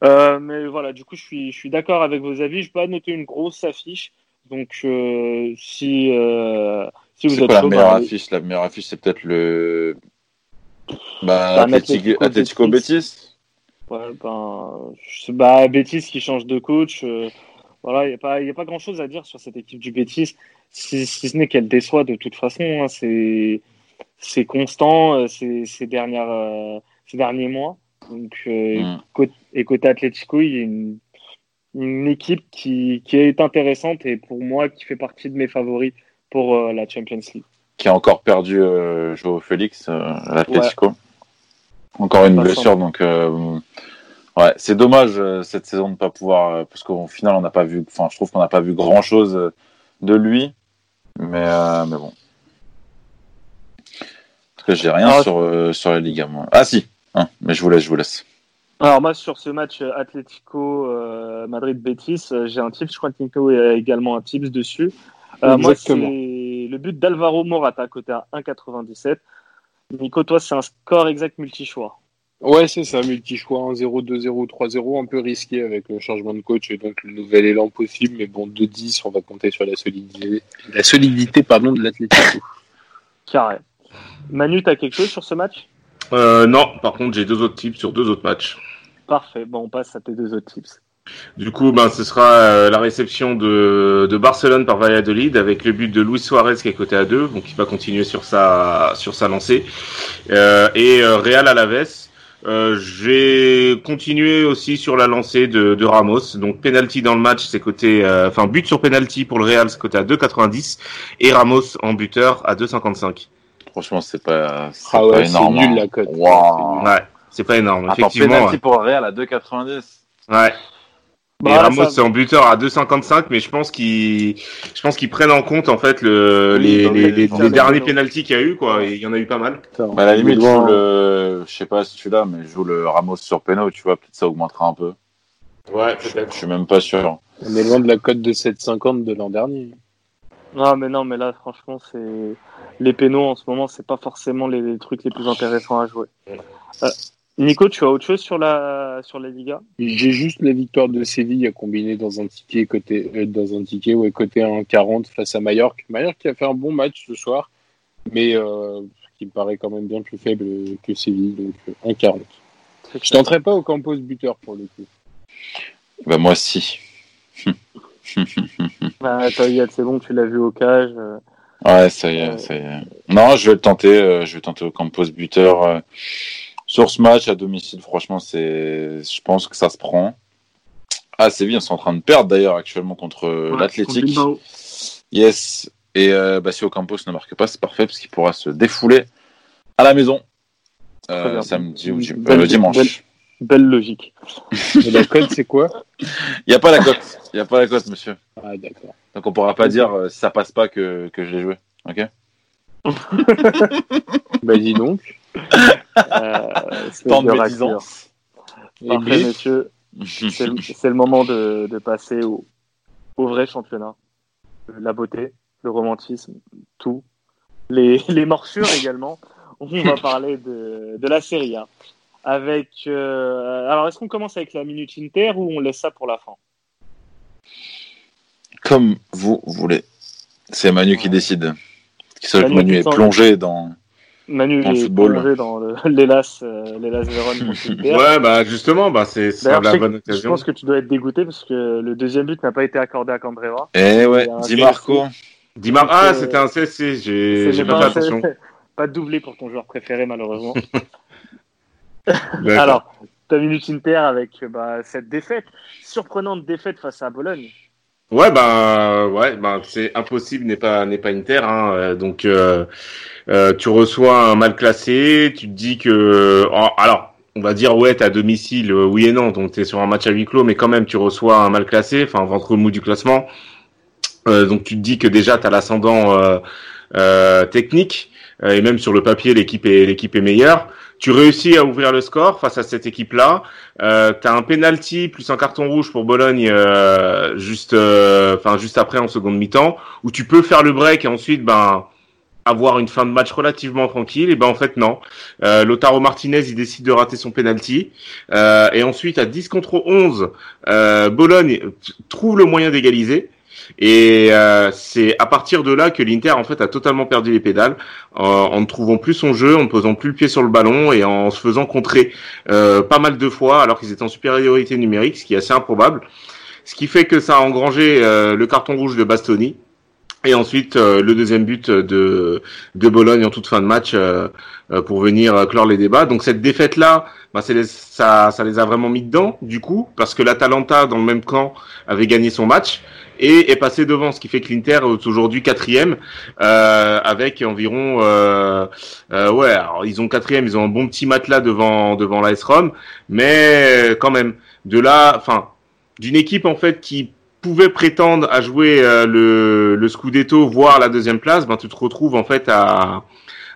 [0.04, 2.64] Euh, mais voilà, du coup, je suis, je suis d'accord avec vos avis.
[2.64, 4.12] Je peux pas noter une grosse affiche.
[4.50, 8.32] Donc, euh, si, euh, si vous êtes quoi, la meilleure bah, affiche?
[8.32, 9.98] La meilleure affiche, c'est peut-être le.
[11.22, 13.36] Bah, Atlético, Atlético Betis.
[13.90, 14.94] Ouais, ben,
[15.30, 17.04] bah, Betis qui change de coach.
[17.04, 17.30] Euh,
[17.84, 19.80] voilà, il n'y a pas, y a pas grand chose à dire sur cette équipe
[19.80, 20.36] du Betis,
[20.72, 22.64] si, si ce n'est qu'elle déçoit de toute façon.
[22.64, 23.62] Hein, c'est
[24.20, 27.78] c'est constant euh, ces, ces, dernières, euh, ces derniers mois.
[28.10, 28.98] Donc, mm.
[29.14, 31.00] côté, et côté Atletico, il y a une,
[31.76, 35.94] une équipe qui, qui, est intéressante et pour moi qui fait partie de mes favoris
[36.30, 37.44] pour la Champions League.
[37.78, 40.94] Qui a encore perdu euh, Joao Félix à l'Atletico.
[42.00, 47.08] Encore une blessure, donc ouais, c'est dommage cette saison de ne pas pouvoir, parce qu'au
[47.08, 49.52] final on n'a pas vu, enfin je trouve qu'on n'a pas vu grand chose
[50.02, 50.54] de lui,
[51.18, 51.46] mais
[51.88, 52.14] mais bon,
[54.76, 56.48] j'ai rien sur, euh, sur la Liga, moi.
[56.52, 58.26] Ah si, hein, mais je vous laisse, je vous laisse.
[58.80, 62.92] Alors moi sur ce match euh, Atlético euh, Madrid Betis, j'ai un tips.
[62.92, 64.92] Je crois que Nico a également un tips dessus.
[65.42, 65.96] moi c'est
[66.68, 69.18] le but d'Alvaro Morata côté à 1,97.
[70.00, 72.00] Nico, toi c'est un score exact multi-choix.
[72.40, 76.70] Ouais, c'est ça, multi-choix 1-0, 2-0, 3-0, un peu risqué avec le changement de coach
[76.70, 80.44] et donc le nouvel élan possible, mais bon, 2-10, on va compter sur la solidité,
[80.72, 82.40] la solidité pardon, de l'Atlético.
[83.26, 83.58] Carré.
[84.30, 85.68] Manu, tu as quelque chose sur ce match?
[86.14, 88.58] Euh, Non, par contre, j'ai deux autres tips sur deux autres matchs.
[89.08, 90.80] Parfait, bon, on passe à tes deux autres tips.
[91.38, 95.72] Du coup, ben, ce sera euh, la réception de, de, Barcelone par Valladolid avec le
[95.72, 98.94] but de Luis Suarez qui est coté à 2, donc il va continuer sur sa,
[98.96, 99.66] sur sa lancée.
[100.32, 102.08] Euh, et euh, Real Alaves.
[102.46, 106.38] Euh, J'ai continué aussi sur la lancée de, de Ramos.
[106.38, 109.80] Donc penalty dans le match, c'est côté, enfin but sur penalty pour le Real, c'est
[109.80, 110.78] côté à 2,90
[111.20, 113.28] et Ramos en buteur à 2,55.
[113.72, 116.10] Franchement, c'est pas, ah ouais, c'est nul la cote.
[116.12, 117.86] Ouais, c'est pas énorme.
[117.86, 118.36] Attends, effectivement.
[118.36, 119.84] Penalty pour Real à 2,90.
[120.30, 120.54] Ouais.
[121.44, 124.38] Bah, et Ramos c'est en buteur à 2,55, mais je pense qu'ils,
[124.74, 128.24] je pense qu'ils prennent en compte en fait le, les, les, les, les derniers penalties
[128.24, 128.84] qu'il y a eu quoi.
[128.84, 129.62] il y en a eu pas mal.
[129.78, 132.48] Bah, à la limite, je joue le, je sais pas si tu l'as, mais je
[132.48, 134.94] joue le Ramos sur Peno, tu vois, peut-être ça augmentera un peu.
[135.72, 136.34] Ouais, peut-être.
[136.34, 137.20] Je suis même pas sûr.
[137.46, 139.72] On est loin de la cote de 7,50 de l'an dernier.
[140.56, 142.36] Non, mais non, mais là, franchement, c'est
[142.80, 146.08] les pénaux en ce moment, c'est pas forcément les, trucs les plus intéressants à jouer.
[146.82, 146.90] Euh,
[147.40, 149.62] Nico, tu as autre chose sur la sur la Liga?
[149.78, 153.64] J'ai juste la victoire de Séville à combiner dans un ticket côté euh, dans un
[153.64, 155.84] ticket ouais, côté 1,40 face à Mallorca.
[155.90, 157.52] Mallorca qui a fait un bon match ce soir,
[158.12, 158.82] mais euh,
[159.18, 160.46] qui me paraît quand même bien plus faible
[160.82, 162.22] que Séville, donc 1,40.
[163.04, 164.86] Je tenterai pas au Campos buteur pour le coup.
[166.06, 166.80] Bah moi si.
[169.02, 170.92] bah, c'est bon, tu l'as vu au cage.
[170.98, 171.18] Euh,
[171.66, 172.82] ouais, ça y est, euh, ça y est.
[173.10, 174.02] Non, je vais le tenter.
[174.02, 175.82] Euh, je vais tenter au Campos buteur.
[176.68, 180.16] Sur ce match à domicile, franchement, c'est, je pense que ça se prend.
[181.18, 183.28] Ah, c'est bien, c'est en train de perdre d'ailleurs actuellement contre
[183.58, 184.16] l'Athletic.
[185.12, 185.72] Yes.
[185.96, 189.06] Et bah, si Ocampos ne marque pas, c'est parfait parce qu'il pourra se défouler
[189.78, 190.22] à la maison
[191.42, 192.00] samedi ou
[192.46, 193.04] dimanche.
[193.40, 194.14] Belle logique.
[194.86, 195.70] Et la cote, c'est quoi?
[196.00, 197.20] Il n'y a pas la cote.
[197.34, 198.18] Il n'y a pas la cote, monsieur.
[198.42, 198.96] Ah, d'accord.
[199.14, 201.58] Donc on pourra pas dire euh, si ça passe pas que, que je l'ai joué.
[201.86, 202.08] Ok?
[204.44, 205.20] Bah dis donc.
[205.98, 208.10] Euh, Tant de médisance.
[208.88, 209.72] Parfait, messieurs.
[210.06, 212.46] C'est le moment de, de passer au,
[213.16, 213.96] au, vrai championnat.
[214.80, 216.36] La beauté, le romantisme,
[216.78, 217.04] tout.
[217.70, 219.20] Les, les morsures également.
[219.60, 221.68] On va parler de, de la série A
[222.28, 222.70] avec.
[222.88, 226.18] Euh, alors, est-ce qu'on commence avec la minute Inter ou on laisse ça pour la
[226.18, 226.34] fin?
[228.62, 229.86] Comme vous voulez.
[230.50, 231.54] C'est Manu qui décide.
[232.34, 233.72] Manu, Manu est plongé dans.
[234.28, 235.36] Manu est football.
[235.36, 237.98] dans l'Elas euh, Véron.
[237.98, 240.22] ouais, bah justement, bah, c'est la bonne occasion.
[240.22, 242.78] Je pense que tu dois être dégoûté parce que le deuxième but n'a pas été
[242.78, 243.70] accordé à Candreva.
[243.74, 245.06] Eh ouais, Di Marco.
[245.56, 248.22] Di ah, c'était un CSC, j'ai pas fait attention.
[248.76, 250.54] Pas doublé pour ton joueur préféré, malheureusement.
[252.06, 252.94] Alors,
[253.28, 255.46] ta minute Inter avec bah, cette défaite,
[255.82, 257.50] surprenante défaite face à Bologne.
[258.10, 261.42] Ouais, bah, ouais, bah, c'est impossible, n'est pas, n'est pas Inter.
[261.44, 262.66] Hein, euh, donc, euh,
[263.28, 267.76] euh, tu reçois un mal classé, tu te dis que, oh, alors, on va dire
[267.78, 270.46] ouais, t'es à domicile, oui et non, donc t'es sur un match à huis clos,
[270.46, 273.28] mais quand même, tu reçois un mal classé, enfin, ventre mou du classement.
[274.26, 276.18] donc, tu te dis que déjà, t'as l'ascendant
[277.52, 278.12] technique
[278.44, 280.70] et même sur le papier, l'équipe est, l'équipe est meilleure.
[281.00, 283.44] Tu réussis à ouvrir le score face à cette équipe-là.
[283.82, 288.78] Euh, tu as un penalty plus un carton rouge pour Bologne euh, juste, euh, juste
[288.78, 291.86] après en seconde mi-temps, où tu peux faire le break et ensuite ben
[292.48, 294.30] avoir une fin de match relativement tranquille.
[294.30, 295.00] Et ben en fait non.
[295.44, 297.92] Euh, Lotaro Martinez il décide de rater son penalty
[298.34, 300.30] euh, et ensuite à 10 contre 11,
[300.68, 301.72] euh, Bologne
[302.10, 303.30] trouve le moyen d'égaliser.
[303.80, 307.40] Et euh, c'est à partir de là que l'Inter en fait a totalement perdu les
[307.40, 307.76] pédales
[308.16, 310.92] en, ne trouvant plus son jeu, en ne posant plus le pied sur le ballon
[310.92, 312.12] et en se faisant contrer
[312.50, 315.54] euh, pas mal de fois alors qu'ils étaient en supériorité numérique, ce qui est assez
[315.54, 316.02] improbable.
[316.66, 319.56] Ce qui fait que ça a engrangé euh, le carton rouge de Bastoni.
[320.28, 322.42] Et ensuite, le deuxième but de,
[322.76, 323.96] de Bologne en toute fin de match
[324.86, 326.06] pour venir clore les débats.
[326.06, 330.24] Donc cette défaite-là, bah, ça, ça les a vraiment mis dedans, du coup, parce que
[330.24, 331.54] l'Atalanta, dans le même camp,
[331.88, 332.82] avait gagné son match
[333.20, 335.98] et est passé devant, ce qui fait que l'Inter est aujourd'hui quatrième
[336.42, 338.68] euh, avec environ euh,
[339.12, 342.44] euh, ouais, alors ils ont quatrième, ils ont un bon petit matelas devant devant l'AS
[342.44, 342.72] Rome,
[343.10, 344.36] mais quand même
[344.66, 345.50] de là, enfin
[346.00, 347.12] d'une équipe en fait qui
[347.42, 351.76] pouvait prétendre à jouer euh, le, le Scudetto, voire la deuxième place, ben tu te
[351.76, 353.04] retrouves en fait à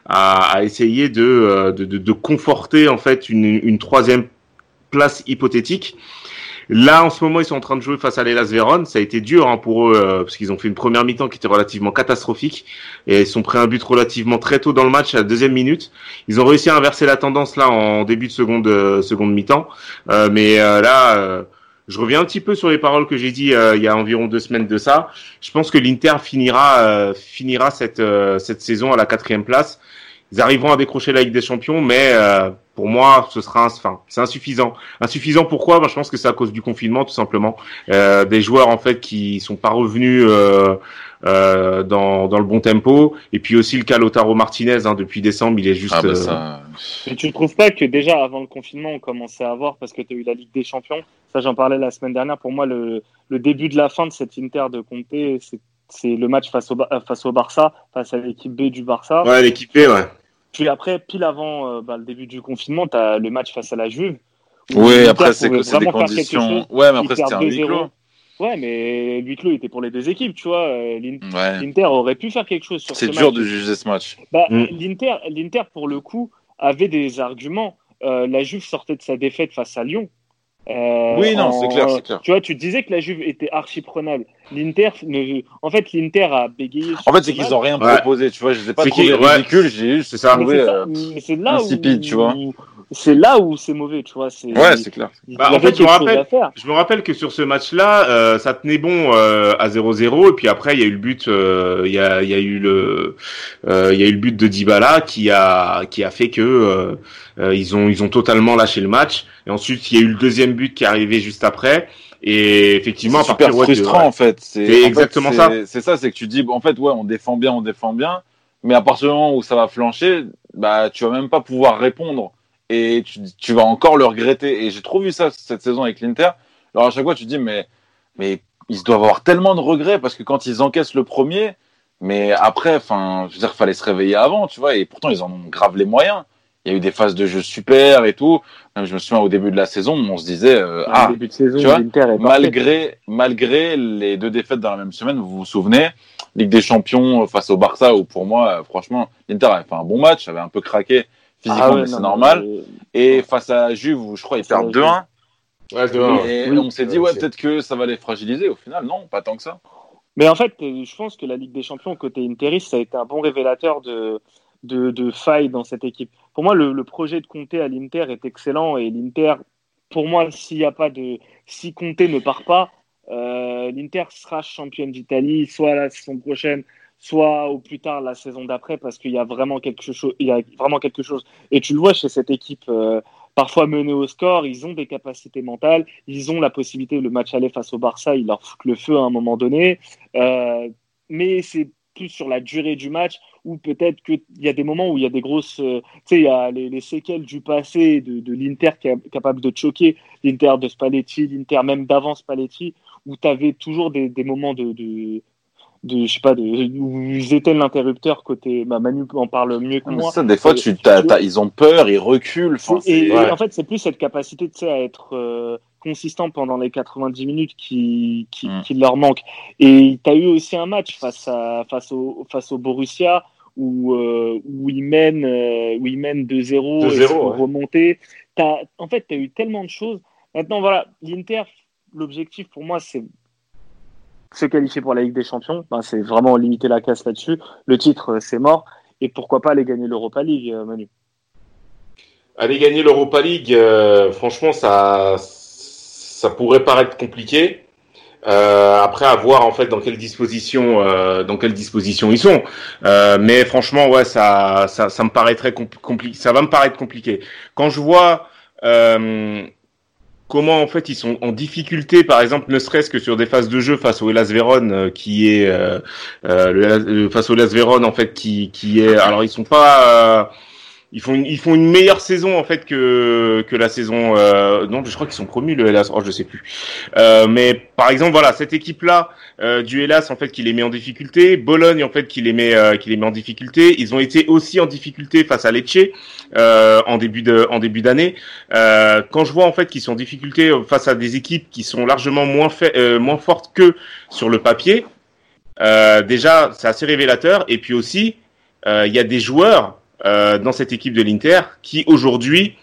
[0.06, 4.26] à, à essayer de, euh, de, de, de conforter en fait une, une troisième
[4.90, 5.96] place hypothétique.
[6.70, 8.86] Là, en ce moment, ils sont en train de jouer face à l'Elas Vérone.
[8.86, 11.28] Ça a été dur hein, pour eux euh, parce qu'ils ont fait une première mi-temps
[11.28, 12.66] qui était relativement catastrophique
[13.08, 15.52] et ils sont pris un but relativement très tôt dans le match à la deuxième
[15.52, 15.92] minute.
[16.28, 19.68] Ils ont réussi à inverser la tendance là en début de seconde euh, seconde mi-temps,
[20.10, 21.46] euh, mais là.
[21.88, 24.28] Je reviens un petit peu sur les paroles que j'ai dit il y a environ
[24.28, 25.10] deux semaines de ça.
[25.42, 28.02] Je pense que l'Inter finira finira cette
[28.40, 29.80] cette saison à la quatrième place
[30.32, 34.00] ils arriveront à décrocher la Ligue des Champions, mais euh, pour moi, ce sera, enfin,
[34.08, 34.74] c'est insuffisant.
[35.02, 35.80] Insuffisant pourquoi?
[35.80, 37.58] Ben, Je pense que c'est à cause du confinement, tout simplement.
[37.90, 40.26] Euh, des joueurs en fait qui sont pas revenus
[41.26, 44.96] euh, euh, dans, dans le bon tempo, et puis aussi le cas Lotaro Martinez hein,
[44.96, 45.96] depuis décembre, il est juste.
[45.98, 46.62] Ah bah ça...
[47.08, 49.94] Mais tu ne trouves pas que déjà avant le confinement, on commençait à voir parce
[49.94, 51.04] que tu as eu la Ligue des Champions.
[51.32, 52.38] Ça, j'en parlais la semaine dernière.
[52.38, 55.60] Pour moi, le, le début de la fin de cette Inter de Conte, c'est
[55.94, 59.24] c'est le match face au, face au Barça, face à l'équipe B du Barça.
[59.24, 60.06] Ouais, l'équipe B, ouais.
[60.54, 63.74] Puis après, pile avant euh, bah, le début du confinement, tu as le match face
[63.74, 64.18] à la Juve.
[64.74, 66.66] Oui, après, c'est que c'est des conditions.
[66.70, 67.90] Ouais, mais après, c'était un huis clos.
[68.42, 70.68] Ouais, mais huis clos était pour les deux équipes, tu vois.
[70.68, 73.14] Euh, L'Inter aurait pu faire quelque chose sur ce match.
[73.14, 74.18] C'est dur de juger ce match.
[74.32, 74.66] Bah, mm.
[75.30, 77.78] L'Inter, pour le coup, avait des arguments.
[78.04, 80.10] Euh, la Juve sortait de sa défaite face à Lyon.
[80.70, 82.20] Euh, oui, non, c'est clair, c'est clair.
[82.24, 84.26] Tu vois, tu disais que la Juve était archi prenable.
[84.54, 84.90] L'Inter,
[85.62, 86.94] en fait, l'Inter a bégayé.
[87.06, 88.54] En fait, c'est qu'ils ont rien proposé, tu vois.
[88.54, 90.38] Je les ai pas trouvés ridicules, j'ai juste, c'est ça.
[90.38, 92.36] Mais c'est là insipide, où, tu vois.
[92.94, 94.28] C'est là où c'est mauvais, tu vois.
[94.28, 95.10] Ouais, c'est clair.
[95.30, 98.54] Bah, en fait, je me, rappelle, je me rappelle que sur ce match-là, euh, ça
[98.54, 101.84] tenait bon euh, à 0-0, et puis après, il y a eu le but, euh,
[101.86, 103.16] il y, a, y a eu le,
[103.66, 106.98] il y a eu le but de Dybala qui a, qui a fait que
[107.40, 109.26] ils ont, ils ont totalement lâché le match.
[109.48, 111.88] Et ensuite, il y a eu le deuxième but qui est arrivé juste après.
[112.24, 114.40] Et effectivement, c'est super frustrant en fait.
[114.42, 115.50] C'est exactement ça.
[115.66, 118.22] C'est ça, c'est que tu dis, en fait, ouais, on défend bien, on défend bien,
[118.64, 121.80] mais à partir du moment où ça va flancher, bah, tu vas même pas pouvoir
[121.80, 122.32] répondre
[122.70, 124.66] et tu, tu vas encore le regretter.
[124.66, 126.30] Et j'ai trop vu ça cette saison avec l'Inter.
[126.76, 127.68] Alors à chaque fois, tu dis, mais,
[128.18, 131.56] mais ils doivent avoir tellement de regrets parce que quand ils encaissent le premier,
[132.02, 135.24] mais après, enfin, je veux dire, fallait se réveiller avant, tu vois, et pourtant ils
[135.24, 136.24] en ont grave les moyens
[136.66, 138.40] il y a eu des phases de jeu super et tout.
[138.76, 141.34] je me souviens au début de la saison, on se disait, euh, ah, début de
[141.34, 141.80] saison, tu vois,
[142.20, 145.90] malgré, malgré les deux défaites dans la même semaine, vous vous souvenez,
[146.36, 149.84] Ligue des Champions face au Barça, où pour moi, euh, franchement, l'Inter avait fait un
[149.84, 151.06] bon match, avait un peu craqué
[151.40, 152.46] physiquement, ah mais c'est normal.
[152.94, 155.04] Et face à Juve, où je crois ils perdent 2-1.
[155.74, 156.26] Ouais, 2-1.
[156.28, 158.50] Et on s'est dit, ouais, peut-être que ça va les fragiliser.
[158.50, 159.60] Au final, non, pas tant que ça.
[160.16, 162.96] Mais en fait, je pense que la Ligue des Champions côté Interis, ça a été
[162.98, 164.22] un bon révélateur de,
[164.64, 166.12] de, de failles dans cette équipe.
[166.42, 169.36] Pour moi, le, projet de Conte à l'Inter est excellent et l'Inter,
[169.92, 172.72] pour moi, s'il n'y a pas de, si Conte ne part pas,
[173.10, 176.64] euh, l'Inter sera championne d'Italie, soit la saison prochaine,
[176.98, 180.16] soit au plus tard la saison d'après, parce qu'il y a vraiment quelque chose.
[180.18, 181.24] Il y a vraiment quelque chose.
[181.52, 183.02] Et tu le vois chez cette équipe, euh,
[183.36, 187.00] parfois menée au score, ils ont des capacités mentales, ils ont la possibilité.
[187.00, 189.80] Le match aller face au Barça, ils leur foutent le feu à un moment donné.
[190.16, 190.70] Euh,
[191.08, 194.90] mais c'est plus sur la durée du match ou peut-être qu'il y a des moments
[194.90, 195.60] où il y a des grosses.
[195.60, 198.88] Euh, tu sais, il y a les, les, séquelles du passé de, de l'Inter qui
[198.88, 202.74] est capable de choquer, l'Inter de Spalletti, l'Inter même d'avant Spalletti,
[203.06, 205.22] où tu avais toujours des, des moments de, de,
[205.84, 208.66] de, je sais pas, de, où ils étaient l'interrupteur côté.
[208.66, 210.12] Bah, Manu en parle mieux que moi.
[210.12, 210.76] Ça, des fois, tu,
[211.22, 212.58] ils ont peur, ils reculent.
[212.86, 215.16] et, en fait, c'est plus cette capacité tu sais, à être.
[215.16, 218.62] Euh, consistant pendant les 90 minutes qui, qui, mm.
[218.62, 219.22] qui leur manque.
[219.60, 223.24] Et tu as eu aussi un match face, à, face, au, face au Borussia
[223.58, 228.70] où, euh, où ils mènent, euh, où ils mènent 2-0, 2-0, et pour ouais.
[228.78, 230.00] en fait, tu as eu tellement de choses.
[230.34, 231.44] Maintenant, voilà, l'Inter,
[231.94, 233.04] l'objectif pour moi, c'est
[234.34, 235.66] se qualifier pour la Ligue des Champions.
[235.70, 237.38] Ben, c'est vraiment limiter la casse là-dessus.
[237.66, 238.66] Le titre, euh, c'est mort.
[239.02, 240.88] Et pourquoi pas aller gagner l'Europa League, euh, Manu?
[242.38, 245.18] Aller gagner l'Europa League, euh, franchement, ça,
[246.22, 247.42] ça pourrait paraître compliqué.
[248.28, 252.44] Euh, après, à voir en fait dans quelle disposition, euh, dans quelle disposition ils sont.
[252.86, 256.16] Euh, mais franchement, ouais, ça, ça, ça me paraît très compliqué.
[256.16, 257.22] Ça va me paraître compliqué.
[257.56, 258.30] Quand je vois
[258.64, 259.42] euh,
[260.28, 263.50] comment en fait ils sont en difficulté, par exemple, ne serait-ce que sur des phases
[263.50, 265.80] de jeu face au Hellas Vérone, euh, qui est euh,
[266.26, 268.98] euh, le, le- face au Hellas Vérone en fait, qui, qui est.
[268.98, 270.32] Alors ils sont pas.
[270.92, 274.16] Euh, ils font une, ils font une meilleure saison en fait que que la saison
[274.18, 275.90] euh, non je crois qu'ils sont promus le Hellas.
[275.94, 276.44] Oh je sais plus.
[276.98, 279.10] Euh, mais par exemple voilà cette équipe là
[279.64, 282.54] du Hellas en fait qui les met en difficulté Bologne en fait qui les met
[282.56, 285.78] euh, qui les met en difficulté ils ont été aussi en difficulté face à Lecce
[286.38, 288.16] euh, en début de en début d'année.
[288.54, 291.64] Euh, quand je vois en fait qu'ils sont en difficulté face à des équipes qui
[291.64, 293.76] sont largement moins fait, euh, moins fortes que
[294.10, 294.86] sur le papier
[295.62, 297.46] euh, déjà c'est assez révélateur.
[297.48, 298.16] Et puis aussi
[298.68, 302.56] euh, il y a des joueurs euh, dans cette équipe de l'Inter qui aujourd'hui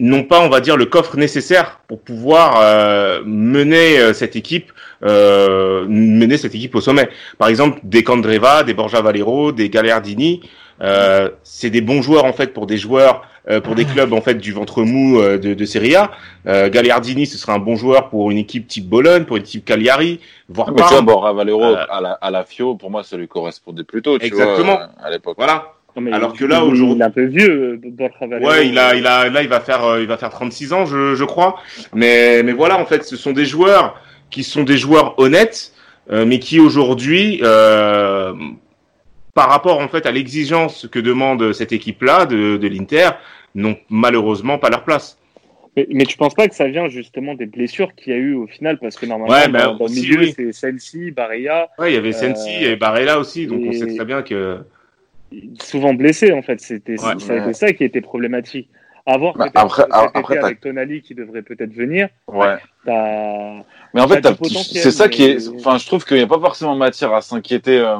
[0.00, 4.72] n'ont pas, on va dire, le coffre nécessaire pour pouvoir euh, mener euh, cette équipe,
[5.02, 7.08] euh, mener cette équipe au sommet.
[7.36, 10.42] Par exemple, des Candreva, des Borja Valero, des Gagliardini,
[10.80, 14.20] euh, c'est des bons joueurs en fait pour des joueurs, euh, pour des clubs en
[14.20, 16.12] fait du ventre mou euh, de, de Serie A.
[16.46, 19.64] Euh, Gagliardini, ce serait un bon joueur pour une équipe type Bologne, pour une type
[19.64, 21.06] Cagliari, voire Ah, Mais tu vois, Parme.
[21.06, 24.76] Borja Valero à, la, à la FIO, pour moi, ça lui correspondait plutôt, tu Exactement.
[24.76, 25.34] vois, à l'époque.
[25.36, 25.72] Voilà.
[26.00, 28.50] Mais Alors que là, aujourd'hui- Il est un peu vieux, euh, Borja Valero.
[28.50, 30.86] Ouais, il a, il a, là, il va faire, euh, il va faire 36 ans,
[30.86, 31.56] je, je crois.
[31.94, 35.72] Mais, mais voilà, en fait, ce sont des joueurs qui sont des joueurs honnêtes,
[36.10, 38.32] euh, mais qui aujourd'hui, euh,
[39.34, 43.10] par rapport en fait à l'exigence que demande cette équipe-là de, de l'Inter,
[43.54, 45.18] n'ont malheureusement pas leur place.
[45.76, 48.34] Mais, mais tu penses pas que ça vient justement des blessures qu'il y a eu
[48.34, 48.78] au final?
[48.78, 50.34] Parce que normalement, Ouais, bah, dans, le milieu, oui.
[50.34, 53.94] c'est Sensi, Barilla, Ouais, il y avait Sensi Euh, et Barella aussi, donc on sait
[53.94, 54.58] très bien que.
[55.62, 56.60] Souvent blessés en fait.
[56.60, 57.52] C'était Ouais.
[57.52, 58.68] ça qui était problématique.
[59.10, 62.10] À voir Bah, après- après, avec Tonali qui devrait peut-être venir.
[62.26, 62.56] Ouais.
[62.84, 63.62] T'as-
[63.94, 64.22] Mais en fait,
[64.64, 65.48] c'est ça qui est.
[65.48, 67.96] Enfin, je trouve qu'il n'y a pas forcément matière à s'inquiéter euh,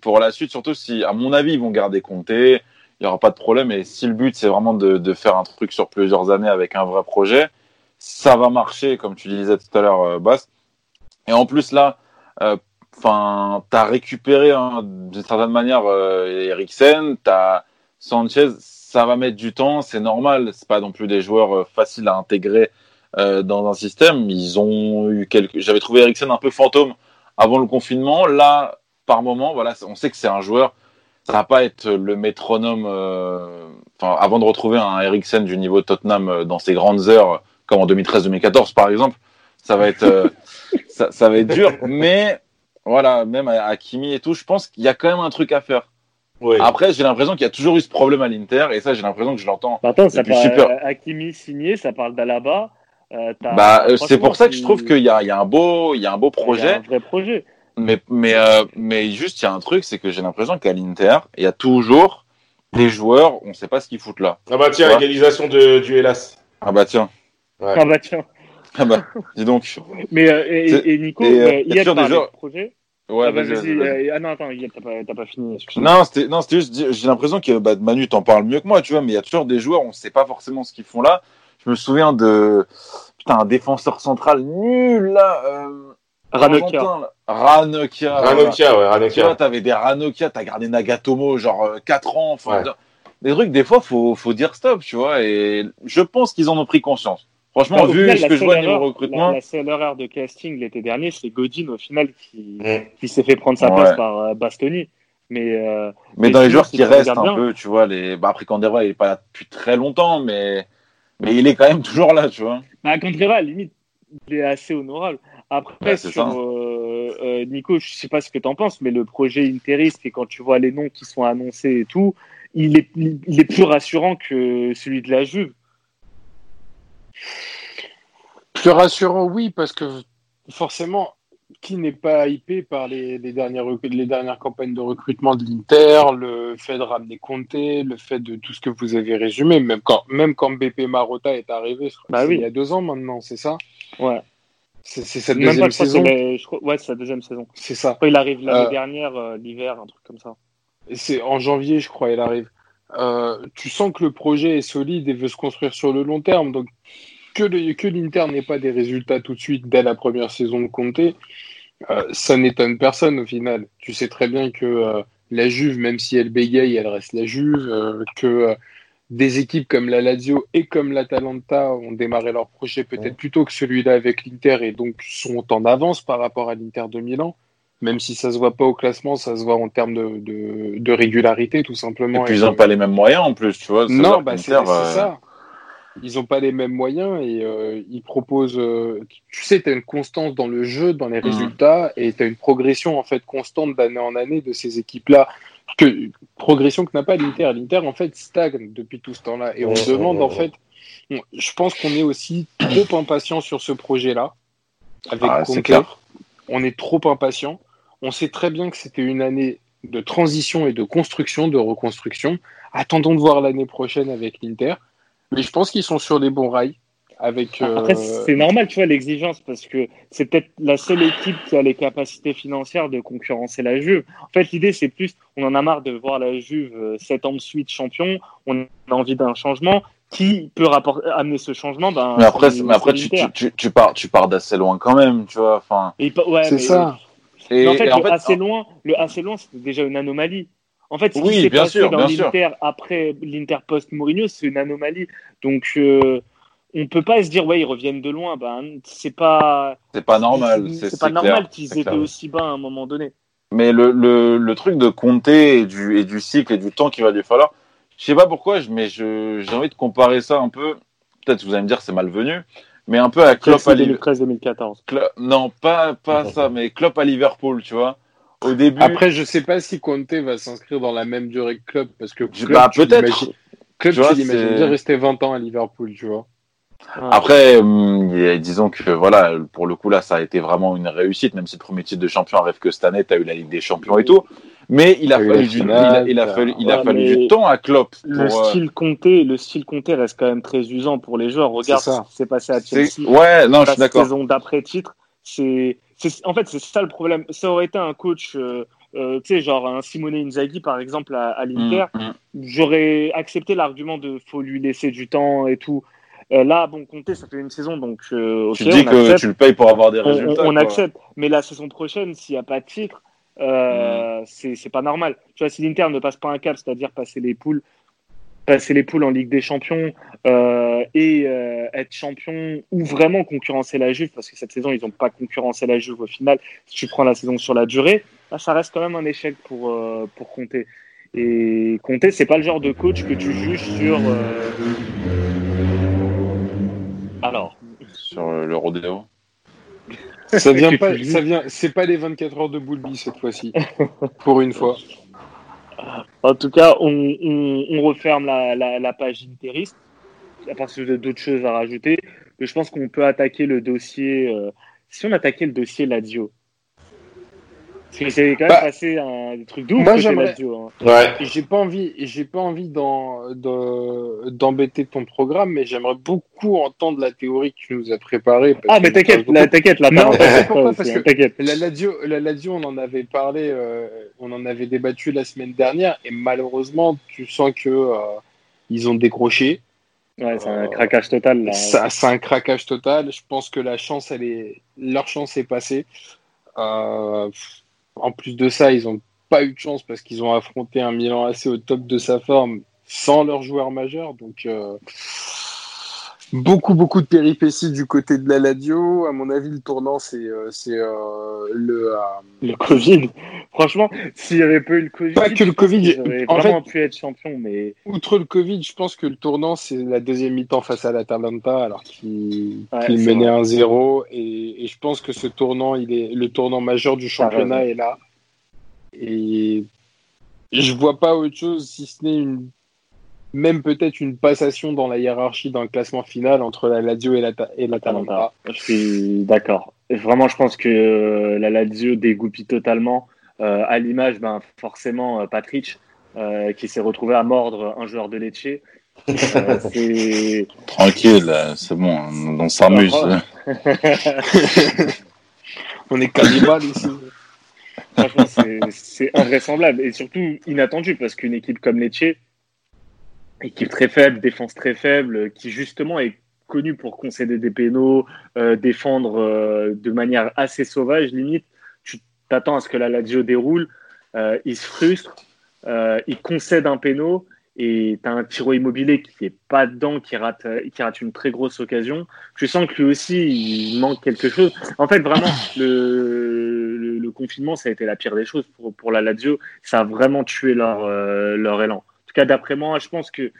[0.00, 2.62] pour la suite, surtout si, à mon avis, ils vont garder Comté.
[2.98, 3.70] Il n'y aura pas de problème.
[3.72, 6.74] Et si le but, c'est vraiment de, de faire un truc sur plusieurs années avec
[6.76, 7.48] un vrai projet,
[7.98, 10.48] ça va marcher, comme tu disais tout à l'heure, euh, Bass.
[11.28, 11.98] Et en plus, là,
[12.42, 12.56] euh,
[12.98, 17.64] enfin, t'as récupéré hein, d'une certaine manière euh, Eriksen, t'as
[17.98, 18.50] Sanchez.
[18.60, 20.50] Ça va mettre du temps, c'est normal.
[20.52, 22.70] C'est pas non plus des joueurs euh, faciles à intégrer
[23.18, 24.28] euh, dans un système.
[24.30, 25.58] Ils ont eu quelques.
[25.58, 26.94] J'avais trouvé Eriksen un peu fantôme
[27.36, 28.26] avant le confinement.
[28.26, 30.74] Là, par moment, voilà, on sait que c'est un joueur.
[31.24, 32.84] Ça va pas être le métronome.
[32.86, 33.68] euh,
[34.00, 37.80] Enfin, avant de retrouver un Eriksen du niveau de Tottenham dans ses grandes heures, comme
[37.80, 39.18] en 2013-2014 par exemple,
[39.60, 40.30] ça va être,
[40.88, 41.72] ça, ça va être dur.
[41.82, 42.40] Mais
[42.88, 45.52] voilà, même à Hakimi et tout, je pense qu'il y a quand même un truc
[45.52, 45.88] à faire.
[46.40, 46.56] Oui.
[46.60, 49.02] Après, j'ai l'impression qu'il y a toujours eu ce problème à l'Inter, et ça, j'ai
[49.02, 49.80] l'impression que je l'entends.
[49.82, 50.68] Bah, Attends, ça parle super.
[50.84, 52.70] Hakimi signé, ça parle d'Alaba.
[53.12, 55.94] Euh, Bah, euh, c'est pour ça que je trouve qu'il y y a un beau,
[55.94, 56.74] il y a un beau il y a projet.
[56.74, 57.44] un vrai projet.
[57.76, 60.72] Mais, mais, euh, mais juste, il y a un truc, c'est que j'ai l'impression qu'à
[60.72, 62.24] l'Inter, il y a toujours
[62.74, 64.38] des joueurs, on ne sait pas ce qu'ils foutent là.
[64.50, 66.36] Ah bah tiens, égalisation de, du Hellas.
[66.60, 67.08] Ah bah tiens,
[67.60, 67.74] Ouais.
[67.76, 68.24] Ah bah tiens.
[68.78, 69.04] ah bah,
[69.36, 69.80] dis donc.
[70.12, 70.44] Mais euh,
[70.84, 72.74] et, Nico, et, euh, il y a des joueurs- projet.
[73.08, 74.08] Ouais, ah, bah, vas-y, vas-y.
[74.08, 75.56] euh, ah non, attends, t'as pas, t'as pas fini.
[75.76, 78.82] Non, c'était, non, c'était juste, j'ai l'impression que bah, Manu t'en parle mieux que moi,
[78.82, 80.72] tu vois, mais il y a toujours des joueurs, on ne sait pas forcément ce
[80.72, 81.22] qu'ils font là.
[81.64, 82.66] Je me souviens de,
[83.18, 85.92] putain, un défenseur central nul là, euh,
[87.26, 88.30] voilà.
[88.30, 92.32] Ranocchia, ouais, Tu vois, t'avais des Ranocchia, t'as gardé Nagatomo, genre euh, 4 ans.
[92.32, 92.70] enfin, Ouais.
[93.22, 95.22] Des trucs, des fois, faut, faut dire stop, tu vois.
[95.22, 97.27] Et je pense qu'ils en ont pris conscience.
[97.64, 99.68] Franchement, vu final, ce la que je seule vois niveau erreur- recrutement, La, la seule
[99.68, 102.58] erreur de casting l'été dernier, c'est Godin au final qui,
[103.00, 103.74] qui s'est fait prendre sa Ouais.
[103.76, 104.88] place par euh, Bastoni.
[105.30, 108.16] Mais euh, mais mais dans les joueurs qui restent un bien- peu, tu vois, les...
[108.16, 110.66] bah, après Candera, il est pas là depuis très longtemps, mais,
[111.20, 112.62] mais il est quand même toujours là, tu vois.
[112.82, 113.72] bah, la limite,
[114.28, 115.18] il est assez honorable.
[115.50, 118.90] Après, Ouais, sur euh, euh, Nico, je sais pas ce que tu en penses, mais
[118.90, 122.14] le projet interiste, et quand tu vois les noms qui sont annoncés et tout,
[122.54, 125.52] il est, il est plus rassurant que celui de la Juve.
[128.54, 129.84] Plus rassurant, oui, parce que
[130.50, 131.14] forcément,
[131.60, 135.44] qui n'est pas hypé par les, les, dernières, rec- les dernières campagnes de recrutement de
[135.44, 139.60] l'Inter, le fait de ramener Conte, le fait de tout ce que vous avez résumé,
[139.60, 142.36] même quand, même quand BP Marotta est arrivé, Bah oui.
[142.36, 143.56] il y a deux ans maintenant, c'est ça?
[143.98, 144.20] Ouais.
[144.82, 146.02] C'est cette Même deuxième saison?
[146.02, 147.46] la- je crois- ouais, c'est sa deuxième saison.
[147.54, 147.90] C'est ça.
[147.90, 150.34] Après, il arrive l'année Euh, dernière, euh, l'hiver, un truc comme ça.
[150.94, 152.50] C'est en janvier, je crois, elle arrive.
[152.96, 156.20] Euh, tu sens que le projet est solide et veut se construire sur le long
[156.20, 156.52] terme.
[156.52, 156.68] Donc,
[157.34, 157.44] que,
[157.86, 161.00] l'Inter n'ait pas des résultats tout de suite dès la première saison de Conte,
[161.90, 163.66] euh, ça n'étonne personne au final.
[163.78, 167.26] Tu sais très bien que euh, la Juve, même si elle bégaye, elle reste la
[167.26, 168.56] Juve, que
[169.10, 173.44] des équipes comme la Lazio et comme l'Atalanta ont démarré leur projet peut-être plus tôt
[173.44, 177.36] que celui-là avec l'Inter et donc sont en avance par rapport à l'Inter de Milan
[177.80, 180.78] même si ça se voit pas au classement, ça se voit en termes de, de,
[180.78, 182.22] de régularité, tout simplement.
[182.22, 183.86] Et puis ils n'ont pas les mêmes moyens en plus, tu vois.
[183.88, 184.64] Non, bah c'est euh...
[184.64, 185.18] ça.
[186.02, 188.58] Ils n'ont pas les mêmes moyens et euh, ils proposent.
[188.58, 191.24] Euh, tu sais, tu as une constance dans le jeu, dans les mm.
[191.24, 195.28] résultats, et tu as une progression en fait constante d'année en année de ces équipes-là.
[195.76, 197.52] Que, progression que n'a pas l'Inter.
[197.52, 199.56] L'Inter en fait stagne depuis tout ce temps-là.
[199.56, 200.52] Et on se demande en fait.
[201.10, 204.34] je pense qu'on est aussi trop impatient sur ce projet-là.
[205.10, 205.42] Avec ah,
[206.48, 207.60] On est trop impatient.
[208.02, 212.38] On sait très bien que c'était une année de transition et de construction, de reconstruction.
[212.72, 214.74] Attendons de voir l'année prochaine avec l'Inter.
[215.32, 216.74] Mais je pense qu'ils sont sur des bons rails.
[217.20, 221.34] Avec, Après, euh, c'est normal, tu vois, l'exigence, parce que c'est peut-être la seule équipe
[221.48, 224.04] qui a les capacités financières de concurrencer la Juve.
[224.22, 227.26] En fait, l'idée, c'est plus, on en a marre de voir la Juve euh, sept
[227.26, 229.82] ans de suite champion, on a envie d'un changement.
[230.10, 230.68] Qui peut
[231.14, 231.92] amener ce changement?
[231.92, 235.26] Ben, Mais après, mais après tu, tu, tu, pars, tu pars d'assez loin quand même,
[235.26, 235.56] tu vois.
[235.56, 236.98] Enfin, ouais, c'est ça.
[237.50, 240.48] Et, en fait, le, assez loin, le assez loin, c'était déjà une anomalie.
[240.90, 245.06] En fait, ce qui s'est passé dans l'Inter après l'Inter post Mourinho, c'est une anomalie.
[245.42, 246.20] Donc, euh,
[246.74, 248.36] on peut pas se dire ouais, ils reviennent de loin.
[248.36, 249.76] Ben, c'est pas.
[249.94, 250.70] C'est pas normal.
[250.72, 253.12] C'est pas normal qu'ils étaient aussi bas à un moment donné.
[253.52, 256.90] Mais le, le, le truc de compter et du, et du cycle et du temps
[256.90, 257.54] qu'il va lui falloir,
[257.96, 260.76] je sais pas pourquoi, mais j'ai envie de comparer ça un peu.
[261.24, 262.40] Peut-être que vous allez me dire c'est malvenu,
[262.88, 264.78] mais un peu à Klopp à 2013-2014.
[265.18, 267.98] Non, pas, pas ça, mais Klopp à Liverpool, tu vois.
[268.40, 268.80] Au début.
[268.80, 272.14] Après, je sais pas si Conte va s'inscrire dans la même durée que Klopp, parce
[272.14, 273.32] que Klopp, bah, peut-être.
[273.78, 276.26] Klopp, tu l'imagines bien rester 20 ans à Liverpool, tu vois.
[276.94, 281.34] Après, hum, disons que voilà, pour le coup là, ça a été vraiment une réussite,
[281.34, 283.34] même si le premier titre de champion arrive que cette année, tu as eu la
[283.34, 284.24] Ligue des Champions et tout.
[284.70, 287.46] Mais il a fallu, du, il a, il a fallu, il a fallu du temps
[287.46, 287.96] à Klopp.
[288.04, 291.50] le euh, style compté, le style compté reste quand même très usant pour les joueurs.
[291.50, 293.08] Regarde ce qui s'est passé à Chelsea.
[293.08, 294.02] Ouais, non, je suis d'accord.
[294.02, 295.78] Saison d'après titre, c'est,
[296.24, 297.24] en fait, c'est ça le problème.
[297.30, 301.14] Ça aurait été un coach, euh, euh, tu sais, genre un Simone Inzaghi par exemple
[301.14, 301.86] à, à l'Inter.
[301.94, 302.14] Mm, mm.
[302.42, 305.82] J'aurais accepté l'argument de faut lui laisser du temps et tout.
[306.30, 309.54] Là, bon, compter, ça fait une saison, donc euh, tu dis que tu le payes
[309.54, 310.42] pour avoir des résultats.
[310.44, 313.02] On, on accepte, mais la saison prochaine, s'il n'y a pas de titre,
[313.40, 315.16] euh, c'est pas normal.
[315.34, 317.62] Tu vois, si l'Inter ne passe pas un cap, c'est-à-dire passer les poules,
[318.46, 319.92] passer les poules en Ligue des Champions
[320.26, 324.82] euh, et euh, être champion ou vraiment concurrencer la Juve, parce que cette saison ils
[324.82, 326.38] n'ont pas concurrencé la Juve au final.
[326.66, 328.04] Si tu prends la saison sur la durée,
[328.36, 329.72] ça reste quand même un échec pour
[330.16, 330.66] pour compter.
[331.14, 333.98] Et compter, c'est pas le genre de coach que tu juges sur.
[337.28, 337.56] Alors.
[337.92, 339.04] Sur le rodéo.
[340.26, 343.52] Ça vient pas, ça vient, c'est pas les 24 heures de Boulby cette fois-ci,
[344.18, 344.76] pour une fois.
[346.22, 349.76] En tout cas, on, on, on referme la, la, la, page interiste.
[350.50, 351.98] À part si vous avez d'autres choses à rajouter,
[352.38, 354.28] je pense qu'on peut attaquer le dossier.
[354.28, 354.50] Euh,
[354.90, 356.32] si on attaquait le dossier Lazio,
[357.90, 359.78] c'est quand même bah, passé un truc doux.
[359.78, 360.34] Moi, j'aimerais.
[360.40, 360.68] Hein.
[360.80, 361.14] Ouais.
[361.20, 367.52] J'ai pas envie, j'ai pas envie d'embêter ton programme, mais j'aimerais beaucoup entendre la théorie
[367.52, 368.56] que tu nous as préparée.
[368.68, 369.90] Ah, mais t'inquiète, t'inquiète, là.
[369.90, 370.10] Non,
[370.46, 374.66] pourquoi Parce que la Lazio, la Lazio, on en avait parlé, euh, on en avait
[374.66, 377.96] débattu la semaine dernière, et malheureusement, tu sens que euh,
[378.70, 379.60] ils ont décroché.
[380.18, 381.50] Ouais, c'est un craquage total.
[381.52, 383.12] C'est un craquage total.
[383.12, 385.86] Je pense que la chance, elle est, leur chance est passée.
[386.58, 387.30] Euh,
[388.02, 390.92] en plus de ça, ils n'ont pas eu de chance parce qu'ils ont affronté un
[390.92, 394.14] Milan assez au top de sa forme sans leur joueur majeur.
[394.14, 394.78] Donc, euh,
[396.32, 399.06] beaucoup, beaucoup de péripéties du côté de la Ladio.
[399.06, 401.94] À mon avis, le tournant, c'est euh, euh, le,
[402.42, 403.10] le Covid.
[403.52, 405.96] Franchement, s'il n'y avait pas eu le Covid, pas que le Covid,
[406.28, 407.36] en vraiment pu être champion.
[407.38, 410.92] Mais outre le Covid, je pense que le tournant, c'est la deuxième mi-temps face à
[410.92, 414.04] l'Atalanta, alors qu'il menait 1-0.
[414.10, 417.74] Et, et, je pense que ce tournant, il est le tournant majeur du championnat est
[417.74, 417.98] là.
[418.92, 419.64] Et
[420.52, 422.50] je vois pas autre chose si ce n'est une
[423.32, 427.20] même peut-être une passation dans la hiérarchie dans le classement final entre la Lazio et
[427.20, 428.32] la, et la Talenta.
[428.46, 429.74] Je suis d'accord.
[429.90, 433.08] Vraiment, je pense que euh, la Lazio dégoupille totalement.
[433.40, 435.78] Euh, à l'image, ben, forcément, euh, Patrick,
[436.16, 438.46] euh, qui s'est retrouvé à mordre un joueur de Lecce.
[439.08, 441.96] Euh, Tranquille, c'est bon,
[442.40, 442.96] on s'amuse.
[445.90, 446.88] on est cannibales ici.
[447.96, 448.24] Franchement,
[448.70, 452.16] c'est invraisemblable et surtout inattendu parce qu'une équipe comme Lecce,
[453.42, 458.56] équipe très faible, défense très faible, qui justement est connue pour concéder des pénaux, euh,
[458.56, 461.44] défendre euh, de manière assez sauvage, limite,
[461.84, 463.68] tu t'attends à ce que la Lazio déroule,
[464.16, 465.14] euh, il se frustre,
[466.06, 467.26] il concède un pénau
[467.56, 471.12] et tu as un tiro immobilier qui est pas dedans, qui rate, qui rate une
[471.12, 472.06] très grosse occasion.
[472.36, 474.54] Je sens que lui aussi, il manque quelque chose.
[474.78, 475.26] En fait, vraiment,
[475.56, 479.40] le, le, confinement, ça a été la pire des choses pour, pour la Lazio.
[479.62, 480.88] Ça a vraiment tué leur,
[481.36, 483.32] leur élan tout cas, d'après moi, je pense que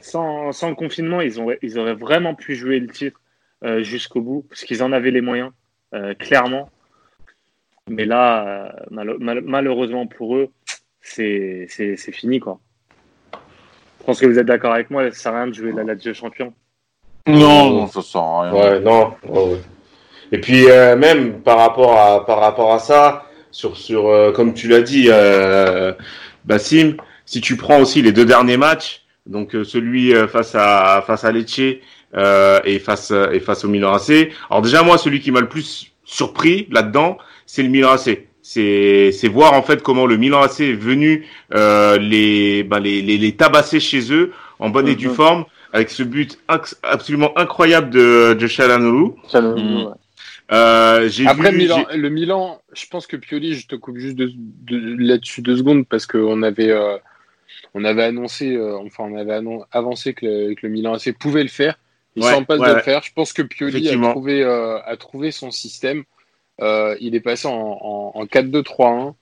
[0.00, 3.20] sans, sans, le confinement, ils, ont, ils auraient vraiment pu jouer le titre
[3.64, 5.52] euh, jusqu'au bout, parce qu'ils en avaient les moyens,
[5.94, 6.68] euh, clairement.
[7.88, 10.50] Mais là, euh, malheureusement pour eux,
[11.00, 11.68] c'est
[12.12, 12.40] fini.
[12.40, 12.58] Quoi.
[14.00, 15.84] Je pense que vous êtes d'accord avec moi, ça sert à rien de jouer la
[15.84, 16.52] Lazio champion.
[17.28, 18.52] Non, non, ça sert à rien.
[18.52, 19.14] Ouais, non.
[20.32, 24.82] Et puis, même par rapport à, par rapport à ça, sur, sur comme tu l'as
[24.82, 25.10] dit,
[26.44, 26.96] Bassim,
[27.26, 31.24] si tu prends aussi les deux derniers matchs, donc euh, celui euh, face à face
[31.24, 31.60] à Lecce
[32.14, 34.30] euh, et face et face au Milan AC.
[34.48, 38.28] Alors déjà moi celui qui m'a le plus surpris là-dedans, c'est le Milan AC.
[38.42, 43.02] C'est c'est voir en fait comment le Milan AC est venu euh, les, ben, les,
[43.02, 45.14] les les tabasser chez eux en bonne et due mhm.
[45.14, 46.38] forme avec ce but
[46.84, 49.10] absolument incroyable de de Chalanoglu.
[49.34, 49.94] Mhm.
[50.52, 54.32] Euh, Après Milan, le Milan, je pense que Pioli, je te coupe juste de,
[54.70, 56.96] là-dessus deux secondes parce qu'on avait euh,
[57.76, 59.38] on avait annoncé, euh, enfin, on avait
[59.70, 60.24] avancé que
[60.60, 61.78] le, Milan AC pouvait le faire.
[62.16, 63.02] Il ouais, s'en passe de le faire.
[63.02, 66.04] Je pense que Pioli a trouvé, euh, a trouvé son système.
[66.62, 69.12] Euh, il est passé en, en, 4-2-3-1.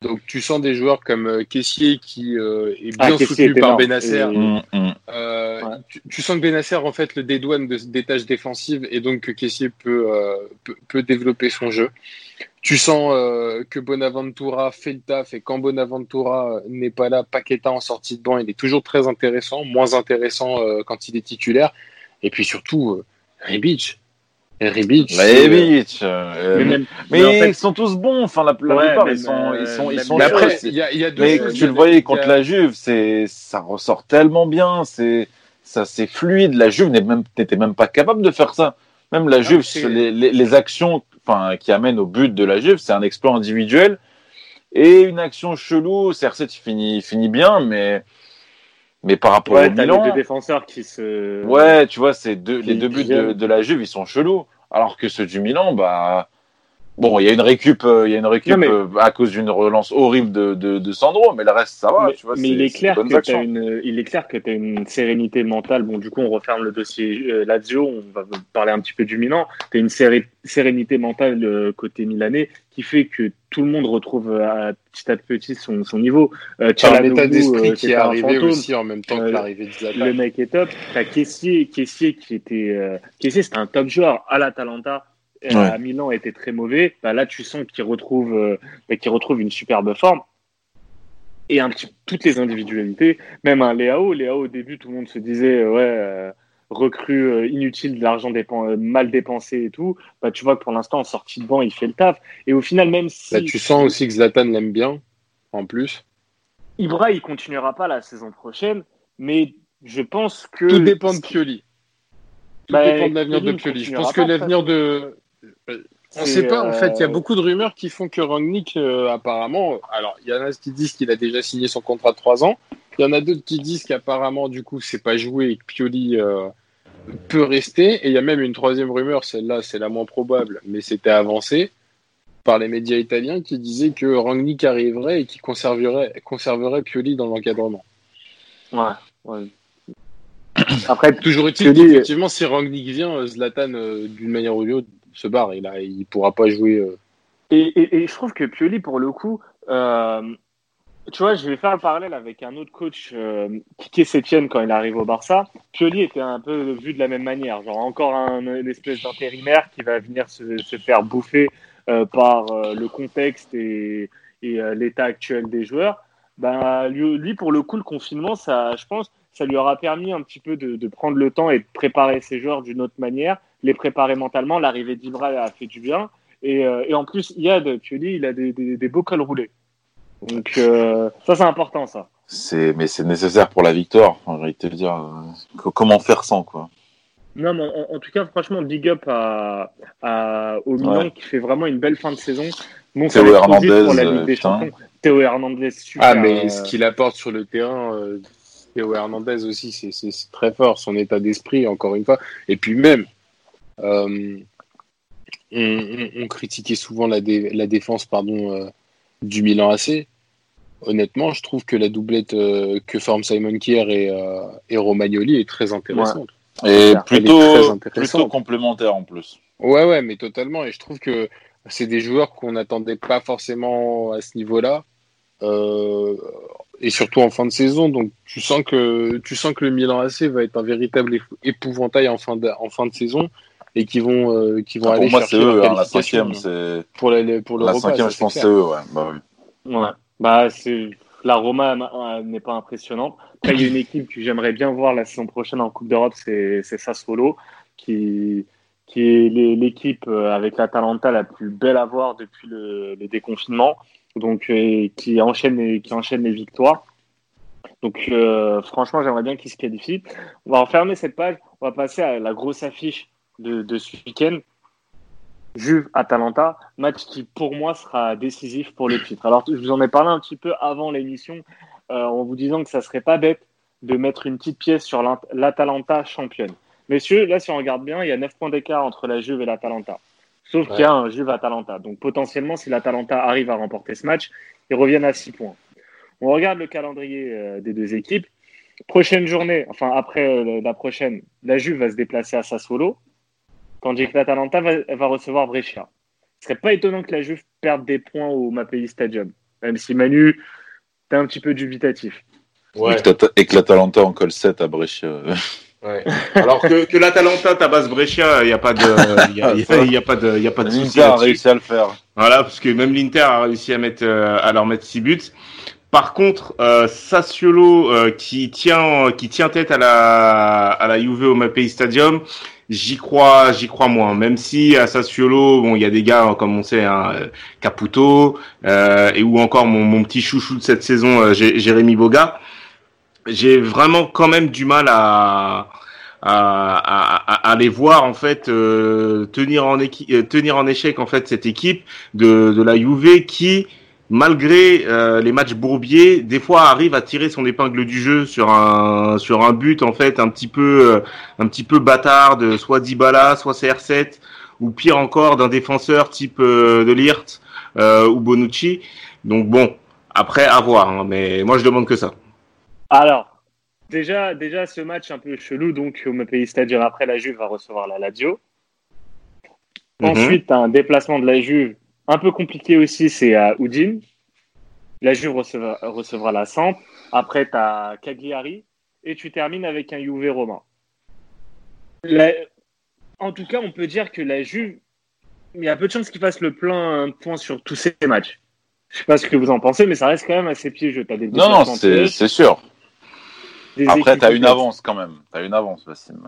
[0.00, 4.26] Donc tu sens des joueurs comme Caissier qui est bien ah, soutenu par Benacer.
[4.26, 4.94] Mm, mm.
[6.08, 9.32] tu, sens que Benacer en fait le dédouane de, des tâches défensives et donc que
[9.32, 10.06] Caissier peut,
[10.62, 11.90] peut, peut, développer son jeu.
[12.64, 17.22] Tu sens euh, que Bonaventura fait le taf et quand Bonaventura euh, n'est pas là,
[17.22, 21.16] Paqueta en sortie de banc, il est toujours très intéressant, moins intéressant euh, quand il
[21.18, 21.74] est titulaire.
[22.22, 23.02] Et puis surtout,
[23.46, 24.00] Rebic.
[24.62, 25.12] Rebic.
[25.12, 26.02] Rebic.
[27.10, 28.24] mais, ils sont tous bons.
[28.24, 30.16] Enfin, la, plupart, ils sont, ils sont, ils sont.
[30.16, 33.26] Mais après, il y a, y a mais tu le voyais contre la Juve, c'est,
[33.26, 34.84] ça ressort tellement bien.
[34.86, 35.28] C'est,
[35.62, 36.54] ça, c'est fluide.
[36.54, 37.24] La Juve n'était même,
[37.58, 38.74] même pas capable de faire ça.
[39.12, 41.02] Même la Juve, les, les, les, actions
[41.60, 42.78] qui amène au but de la Juve.
[42.78, 43.98] C'est un exploit individuel
[44.72, 46.10] et une action chelou.
[46.12, 48.04] CR7 finit, finit bien, mais
[49.04, 51.44] mais par rapport ouais, au Milan, les deux défenseurs qui se.
[51.44, 54.46] Ouais, tu vois, c'est deux, les deux buts de, de, la Juve, ils sont chelous.
[54.70, 56.30] Alors que ceux du Milan, bah,
[56.96, 59.32] Bon, il y a une récup, euh, il y a une récup euh, à cause
[59.32, 62.06] d'une relance horrible de, de, de, Sandro, mais le reste ça va.
[62.06, 64.50] Mais, tu vois, mais il est clair que as une, il est clair que tu
[64.50, 65.82] as une sérénité mentale.
[65.82, 69.04] Bon, du coup, on referme le dossier euh, Lazio, on va parler un petit peu
[69.04, 69.48] du Milan.
[69.72, 69.88] Tu as une
[70.44, 75.16] sérénité mentale euh, côté milanais qui fait que tout le monde retrouve à, petit à
[75.16, 76.30] petit son, son niveau.
[76.60, 79.72] Euh, tu as l'état d'esprit qui est arrivé aussi en même temps que l'arrivée de
[79.72, 80.04] Zlatan.
[80.04, 80.68] Le mec est top.
[80.92, 85.04] Tu as Kessier, Kessier qui était, Kessier c'était un top joueur à l'Atalanta
[85.50, 89.50] à Milan était très mauvais, bah là tu sens qu'il retrouve, euh, bah, retrouve une
[89.50, 90.20] superbe forme
[91.48, 93.18] et un petit, toutes les individualités.
[93.44, 96.32] Même un Léao, Léao au début tout le monde se disait euh, ouais euh,
[96.70, 98.32] recrue inutile, de l'argent
[98.78, 99.96] mal dépensé et tout.
[100.22, 102.52] Bah tu vois que pour l'instant en sortie de banc il fait le taf et
[102.52, 105.00] au final même si tu sens aussi que Zlatan l'aime bien
[105.52, 106.04] en plus.
[106.78, 108.82] Ibra il continuera pas la saison prochaine,
[109.18, 111.62] mais je pense que tout dépend de Pioli.
[112.66, 113.84] Tout bah, dépend de l'avenir de Pioli.
[113.84, 115.18] Je pense que l'avenir de
[116.16, 118.08] on ne sait pas, en fait, il y a euh, beaucoup de rumeurs qui font
[118.08, 121.66] que Rangnick, euh, apparemment, alors il y en a qui disent qu'il a déjà signé
[121.66, 122.58] son contrat de 3 ans,
[122.98, 125.64] il y en a d'autres qui disent qu'apparemment, du coup, c'est pas joué et que
[125.64, 126.48] Pioli euh,
[127.28, 130.60] peut rester, et il y a même une troisième rumeur, celle-là, c'est la moins probable,
[130.64, 131.72] mais c'était avancé
[132.44, 137.26] par les médias italiens qui disaient que Rangnick arriverait et qui conserverait, conserverait Pioli dans
[137.26, 137.84] l'encadrement.
[138.72, 139.48] Ouais,
[140.88, 145.54] Après, toujours est-il qu'effectivement, si Rangnick vient, Zlatan, d'une manière ou d'une autre, se barre.
[145.54, 146.76] Il, a, il pourra pas jouer.
[146.76, 146.98] Euh.
[147.50, 150.34] Et, et, je trouve que Pioli, pour le coup, euh,
[151.12, 154.70] tu vois, je vais faire un parallèle avec un autre coach, euh, Kike quand il
[154.70, 155.44] arrive au Barça.
[155.72, 157.62] Pioli était un peu vu de la même manière.
[157.62, 161.48] Genre, encore un, une espèce d'intérimaire qui va venir se, se faire bouffer
[161.88, 164.10] euh, par le contexte et,
[164.42, 166.02] et l'état actuel des joueurs.
[166.38, 170.12] Ben, lui, lui, pour le coup, le confinement, ça, je pense, ça lui aura permis
[170.12, 173.38] un petit peu de prendre le temps et de préparer ses joueurs d'une autre manière
[173.64, 174.60] les préparer mentalement.
[174.60, 176.10] L'arrivée d'Ibra a fait du bien.
[176.42, 179.22] Et, euh, et en plus, Yad, tu dis, il a des, des, des beaux cols
[179.22, 179.50] roulés.
[180.22, 182.08] Donc euh, ça, c'est important, ça.
[182.26, 184.16] C'est, mais c'est nécessaire pour la victoire.
[184.26, 186.68] J'ai envie de te dire, euh, comment faire sans, quoi.
[187.36, 191.66] Non, mais en, tout cas, franchement, big up à, à au Milan qui fait vraiment
[191.66, 192.44] une belle fin de saison.
[192.94, 194.70] Bon, Théo Hernandez, pour la Ligue des Champions.
[195.02, 196.08] Théo Hernandez, super.
[196.08, 198.22] Ah, mais ce qu'il apporte sur le terrain, euh,
[198.74, 200.78] Théo Hernandez aussi, c'est très fort.
[200.78, 202.20] Son état d'esprit, encore une fois.
[202.46, 203.04] Et puis même,
[203.80, 204.38] euh,
[205.52, 208.68] on, critiquait souvent la, la défense pardon, euh,
[209.22, 210.06] du Milan AC.
[210.82, 214.10] Honnêtement, je trouve que la doublette que forment Simon Kier et,
[214.68, 216.28] et Romagnoli est très intéressante.
[216.66, 219.38] Et plutôt, plutôt complémentaire en plus.
[219.58, 220.64] Ouais, ouais, mais totalement.
[220.64, 221.30] Et je trouve que
[221.66, 224.84] c'est des joueurs qu'on n'attendait pas forcément à ce niveau-là.
[225.42, 226.16] Euh,
[226.80, 227.88] et surtout en fin de saison.
[227.88, 232.08] Donc tu sens que tu sens que le Milan AC va être un véritable épouvantail
[232.08, 233.30] en fin de, en fin de saison
[233.74, 236.34] et qui vont euh, qui vont ah, aller pour moi, chercher eux, hein, la cinquième
[236.34, 239.74] c'est pour la pour le la cinquième je pense c'est eux ouais bah oui.
[239.74, 240.90] ouais bah c'est
[241.24, 243.16] la Roma n'est pas impressionnante.
[243.36, 245.88] Après, il y a une équipe que j'aimerais bien voir la saison prochaine en Coupe
[245.88, 247.36] d'Europe, c'est Sassuolo,
[247.76, 248.46] qui,
[248.86, 253.76] qui est l'équipe euh, avec la Talenta la plus belle à voir depuis le, déconfinement,
[254.16, 256.84] donc euh, qui enchaîne les, qui enchaîne les victoires.
[257.82, 260.02] Donc euh, franchement, j'aimerais bien qu'ils se qualifient.
[260.46, 261.36] On va refermer cette page.
[261.60, 263.08] On va passer à la grosse affiche
[263.38, 264.38] de, de ce week-end.
[265.54, 269.24] Juve Atalanta, match qui pour moi sera décisif pour le titre.
[269.24, 271.44] Alors je vous en ai parlé un petit peu avant l'émission
[271.90, 273.46] en vous disant que ça serait pas bête
[273.82, 276.54] de mettre une petite pièce sur l'Atalanta championne.
[276.88, 279.40] Messieurs, là, si on regarde bien, il y a 9 points d'écart entre la Juve
[279.42, 279.98] et l'Atalanta.
[280.44, 281.78] Sauf qu'il y a un Juve-Atalanta.
[281.78, 284.30] Donc potentiellement, si l'Atalanta arrive à remporter ce match,
[284.70, 285.54] ils reviennent à 6 points.
[286.20, 288.26] On regarde le calendrier euh, des deux équipes.
[288.86, 292.98] Prochaine journée, enfin après euh, la prochaine, la Juve va se déplacer à Sassuolo,
[293.84, 295.88] tandis que l'Atalanta va, recevoir Brescia.
[296.40, 299.30] Ce serait pas étonnant que la Juve perde des points au Mapei Stadium,
[299.62, 300.40] même si Manu,
[301.08, 302.24] t'es un petit peu dubitatif.
[303.36, 305.22] Et que l'Atalanta en colle 7 à Brescia.
[306.34, 308.80] Alors que, que l'Atalanta tabasse Brescia, il n'y a pas de,
[309.30, 311.48] il y a, y a, pas de, il y a pas de L'Inter a réussi
[311.48, 311.94] à le faire.
[312.16, 315.20] Voilà, parce que même l'Inter a réussi à mettre, euh, à leur mettre 6 buts.
[315.90, 321.22] Par contre, euh, Sassuolo euh, qui tient, qui tient tête à la, à la Juve
[321.24, 322.22] au Mapei Stadium,
[322.70, 324.14] j'y crois, j'y crois moins.
[324.14, 327.12] Même si à Sassuolo, bon, il y a des gars comme on sait, hein,
[327.60, 332.40] Caputo, euh, et ou encore mon, petit chouchou de cette saison, euh, Jérémy Boga
[333.26, 335.68] j'ai vraiment quand même du mal à
[336.26, 336.76] à,
[337.26, 341.28] à, à les voir en fait euh, tenir en euh, tenir en échec en fait
[341.28, 341.84] cette équipe
[342.14, 343.66] de, de la Juve qui
[344.10, 348.50] malgré euh, les matchs bourbiers des fois arrive à tirer son épingle du jeu sur
[348.50, 351.02] un sur un but en fait un petit peu
[351.38, 354.20] un petit peu bâtard de soit Dybala soit CR7
[354.60, 357.40] ou pire encore d'un défenseur type de Lirt
[357.76, 358.80] ou Bonucci
[359.24, 359.74] donc bon
[360.14, 362.12] après à voir hein, mais moi je demande que ça
[362.90, 363.42] alors,
[363.90, 367.48] déjà, déjà, ce match un peu chelou, donc au Pays Stadium, après la Juve va
[367.48, 368.38] recevoir la Lazio.
[370.00, 370.10] Mhm.
[370.10, 371.74] Ensuite, un déplacement de la Juve
[372.06, 374.00] un peu compliqué aussi, c'est à Udine.
[375.02, 376.76] La Juve recevra, la Samp.
[377.12, 378.64] Après, tu as Cagliari.
[379.06, 380.62] Et tu termines avec un Juve romain.
[383.18, 384.78] En tout cas, on peut dire que la Juve,
[385.54, 388.40] il y a peu de chances qu'il fasse le plein point sur tous ces matchs.
[388.88, 391.04] Je sais pas ce que vous en pensez, mais ça reste quand même assez piégeux.
[391.08, 392.62] As des non, non, c'est sûr.
[393.88, 395.14] Après, tu as une avance quand même.
[395.32, 396.20] Tu as une avance, Bassim.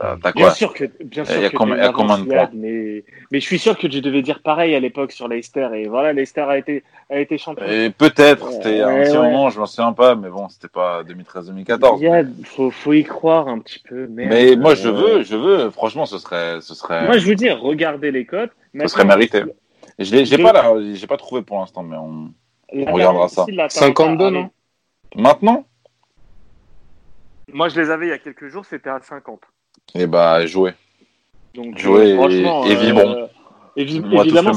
[0.00, 3.04] As, as bien sûr que, bien sûr il y a, que combien, de points mais,
[3.30, 5.68] mais je suis sûr que je devais dire pareil à l'époque sur Leicester.
[5.74, 7.66] Et voilà, Leicester a été, a été champion.
[7.66, 12.32] Et peut-être, c'était un petit moment, je m'en souviens pas, mais bon, c'était pas 2013-2014.
[12.38, 14.06] Il faut, faut y croire un petit peu.
[14.08, 17.06] mais moi, je veux, je veux, franchement, ce serait, ce serait.
[17.06, 18.52] Moi, je veux dire, regardez les cotes.
[18.78, 19.42] Ce serait mérité.
[19.98, 22.32] Je l'ai, j'ai pas là, j'ai pas trouvé pour l'instant, mais on,
[22.72, 23.46] on regardera ça.
[23.68, 24.50] 52, non?
[25.14, 25.64] Maintenant?
[27.54, 29.40] Moi, je les avais il y a quelques jours, c'était à 50.
[29.94, 30.74] Et eh bah, jouer.
[31.54, 33.14] Donc, jouer et, et vibrons.
[33.14, 33.26] Euh,
[33.76, 34.52] évidemment,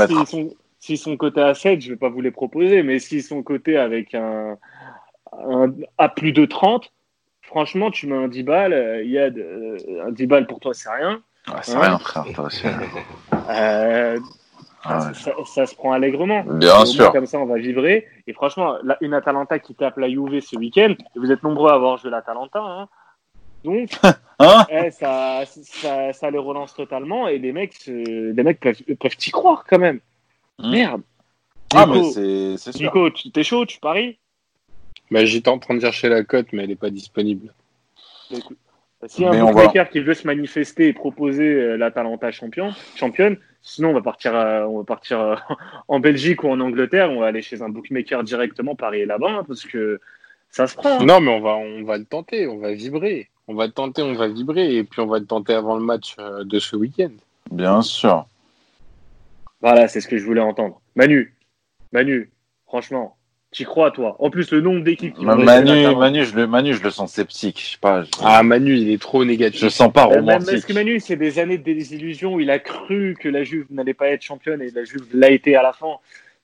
[0.79, 3.43] s'ils sont, sont cotés à 7, je vais pas vous les proposer, mais s'ils sont
[3.43, 4.57] cotés avec un,
[5.99, 6.91] à plus de 30,
[7.43, 9.29] franchement, tu mets un 10 balles, euh, il y a
[10.03, 11.21] un 10 balles pour toi, c'est rien.
[11.49, 12.25] Ouais, c'est rien, frère.
[13.51, 14.19] euh,
[14.87, 15.11] ah
[15.45, 16.43] ça, se prend allègrement.
[16.43, 17.11] Bien sûr.
[17.11, 18.07] Comme ça, on va vibrer.
[18.25, 21.97] Et franchement, une Atalanta qui tape la Juve ce week-end, vous êtes nombreux à avoir
[21.97, 22.59] joué l'Atalanta.
[22.59, 22.87] Hein.
[23.63, 23.89] Donc,
[24.39, 27.27] hein eh, ça, ça, ça, les relance totalement.
[27.27, 29.99] Et les mecs, les mecs peuvent, peuvent y croire quand même.
[30.59, 30.71] Hmm.
[30.71, 31.01] Merde.
[31.75, 32.03] Ah, mais
[32.57, 32.81] c'est sûr.
[32.81, 34.17] Nico, t'es chaud, tu paries?
[35.11, 37.53] Bah, J'étais en train de chercher la cote, mais elle n'est pas disponible.
[38.31, 38.57] Bah, écoute,
[39.05, 43.93] si un bookmaker qui veut se manifester et proposer euh, l'Atalanta champion, championne, sinon on
[43.93, 45.35] va partir, euh, on va partir euh,
[45.87, 49.43] en Belgique ou en Angleterre, on va aller chez un bookmaker directement parier là-bas hein,
[49.47, 49.99] parce que
[50.49, 50.99] ça se prend.
[50.99, 51.05] Hein.
[51.05, 53.29] Non, mais on va, on va le tenter, on va vibrer.
[53.47, 56.59] On va tenter, on va vibrer et puis on va tenter avant le match de
[56.59, 57.11] ce week-end.
[57.49, 58.25] Bien sûr.
[59.61, 60.81] Voilà, c'est ce que je voulais entendre.
[60.95, 61.33] Manu,
[61.93, 62.29] Manu,
[62.65, 63.16] franchement,
[63.57, 66.83] tu crois, toi En plus, le nombre d'équipes qui Manu, Manu, je le, Manu, je
[66.83, 67.59] le sens sceptique.
[67.59, 69.59] Je sais pas, Ah, Manu, il est trop négatif.
[69.59, 70.53] Je le sens pas romantique.
[70.53, 73.65] Est-ce que Manu, c'est des années de désillusion où il a cru que la Juve
[73.71, 75.97] n'allait pas être championne et la Juve l'a été à la fin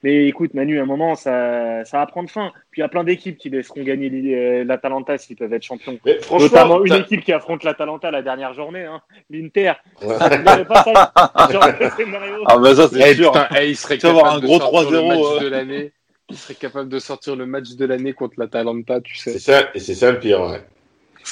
[0.03, 2.51] mais écoute, Manu, à un moment, ça, ça va prendre fin.
[2.71, 5.97] Puis il y a plein d'équipes qui laisseront gagner euh, l'Atalanta s'ils peuvent être champions.
[6.05, 9.71] Mais Notamment une équipe qui affronte l'Atalanta la dernière journée, hein, l'Inter.
[10.01, 10.17] Ouais.
[10.65, 11.13] pas ça.
[11.15, 13.31] ah, bah ça, c'est sûr.
[13.31, 15.93] Putain, hey, il serait capable un gros 3-0 de l'année.
[16.29, 19.33] Il serait capable de sortir le match de l'année contre l'Atalanta, tu sais.
[19.33, 20.61] C'est ça, et c'est ça le pire, ouais.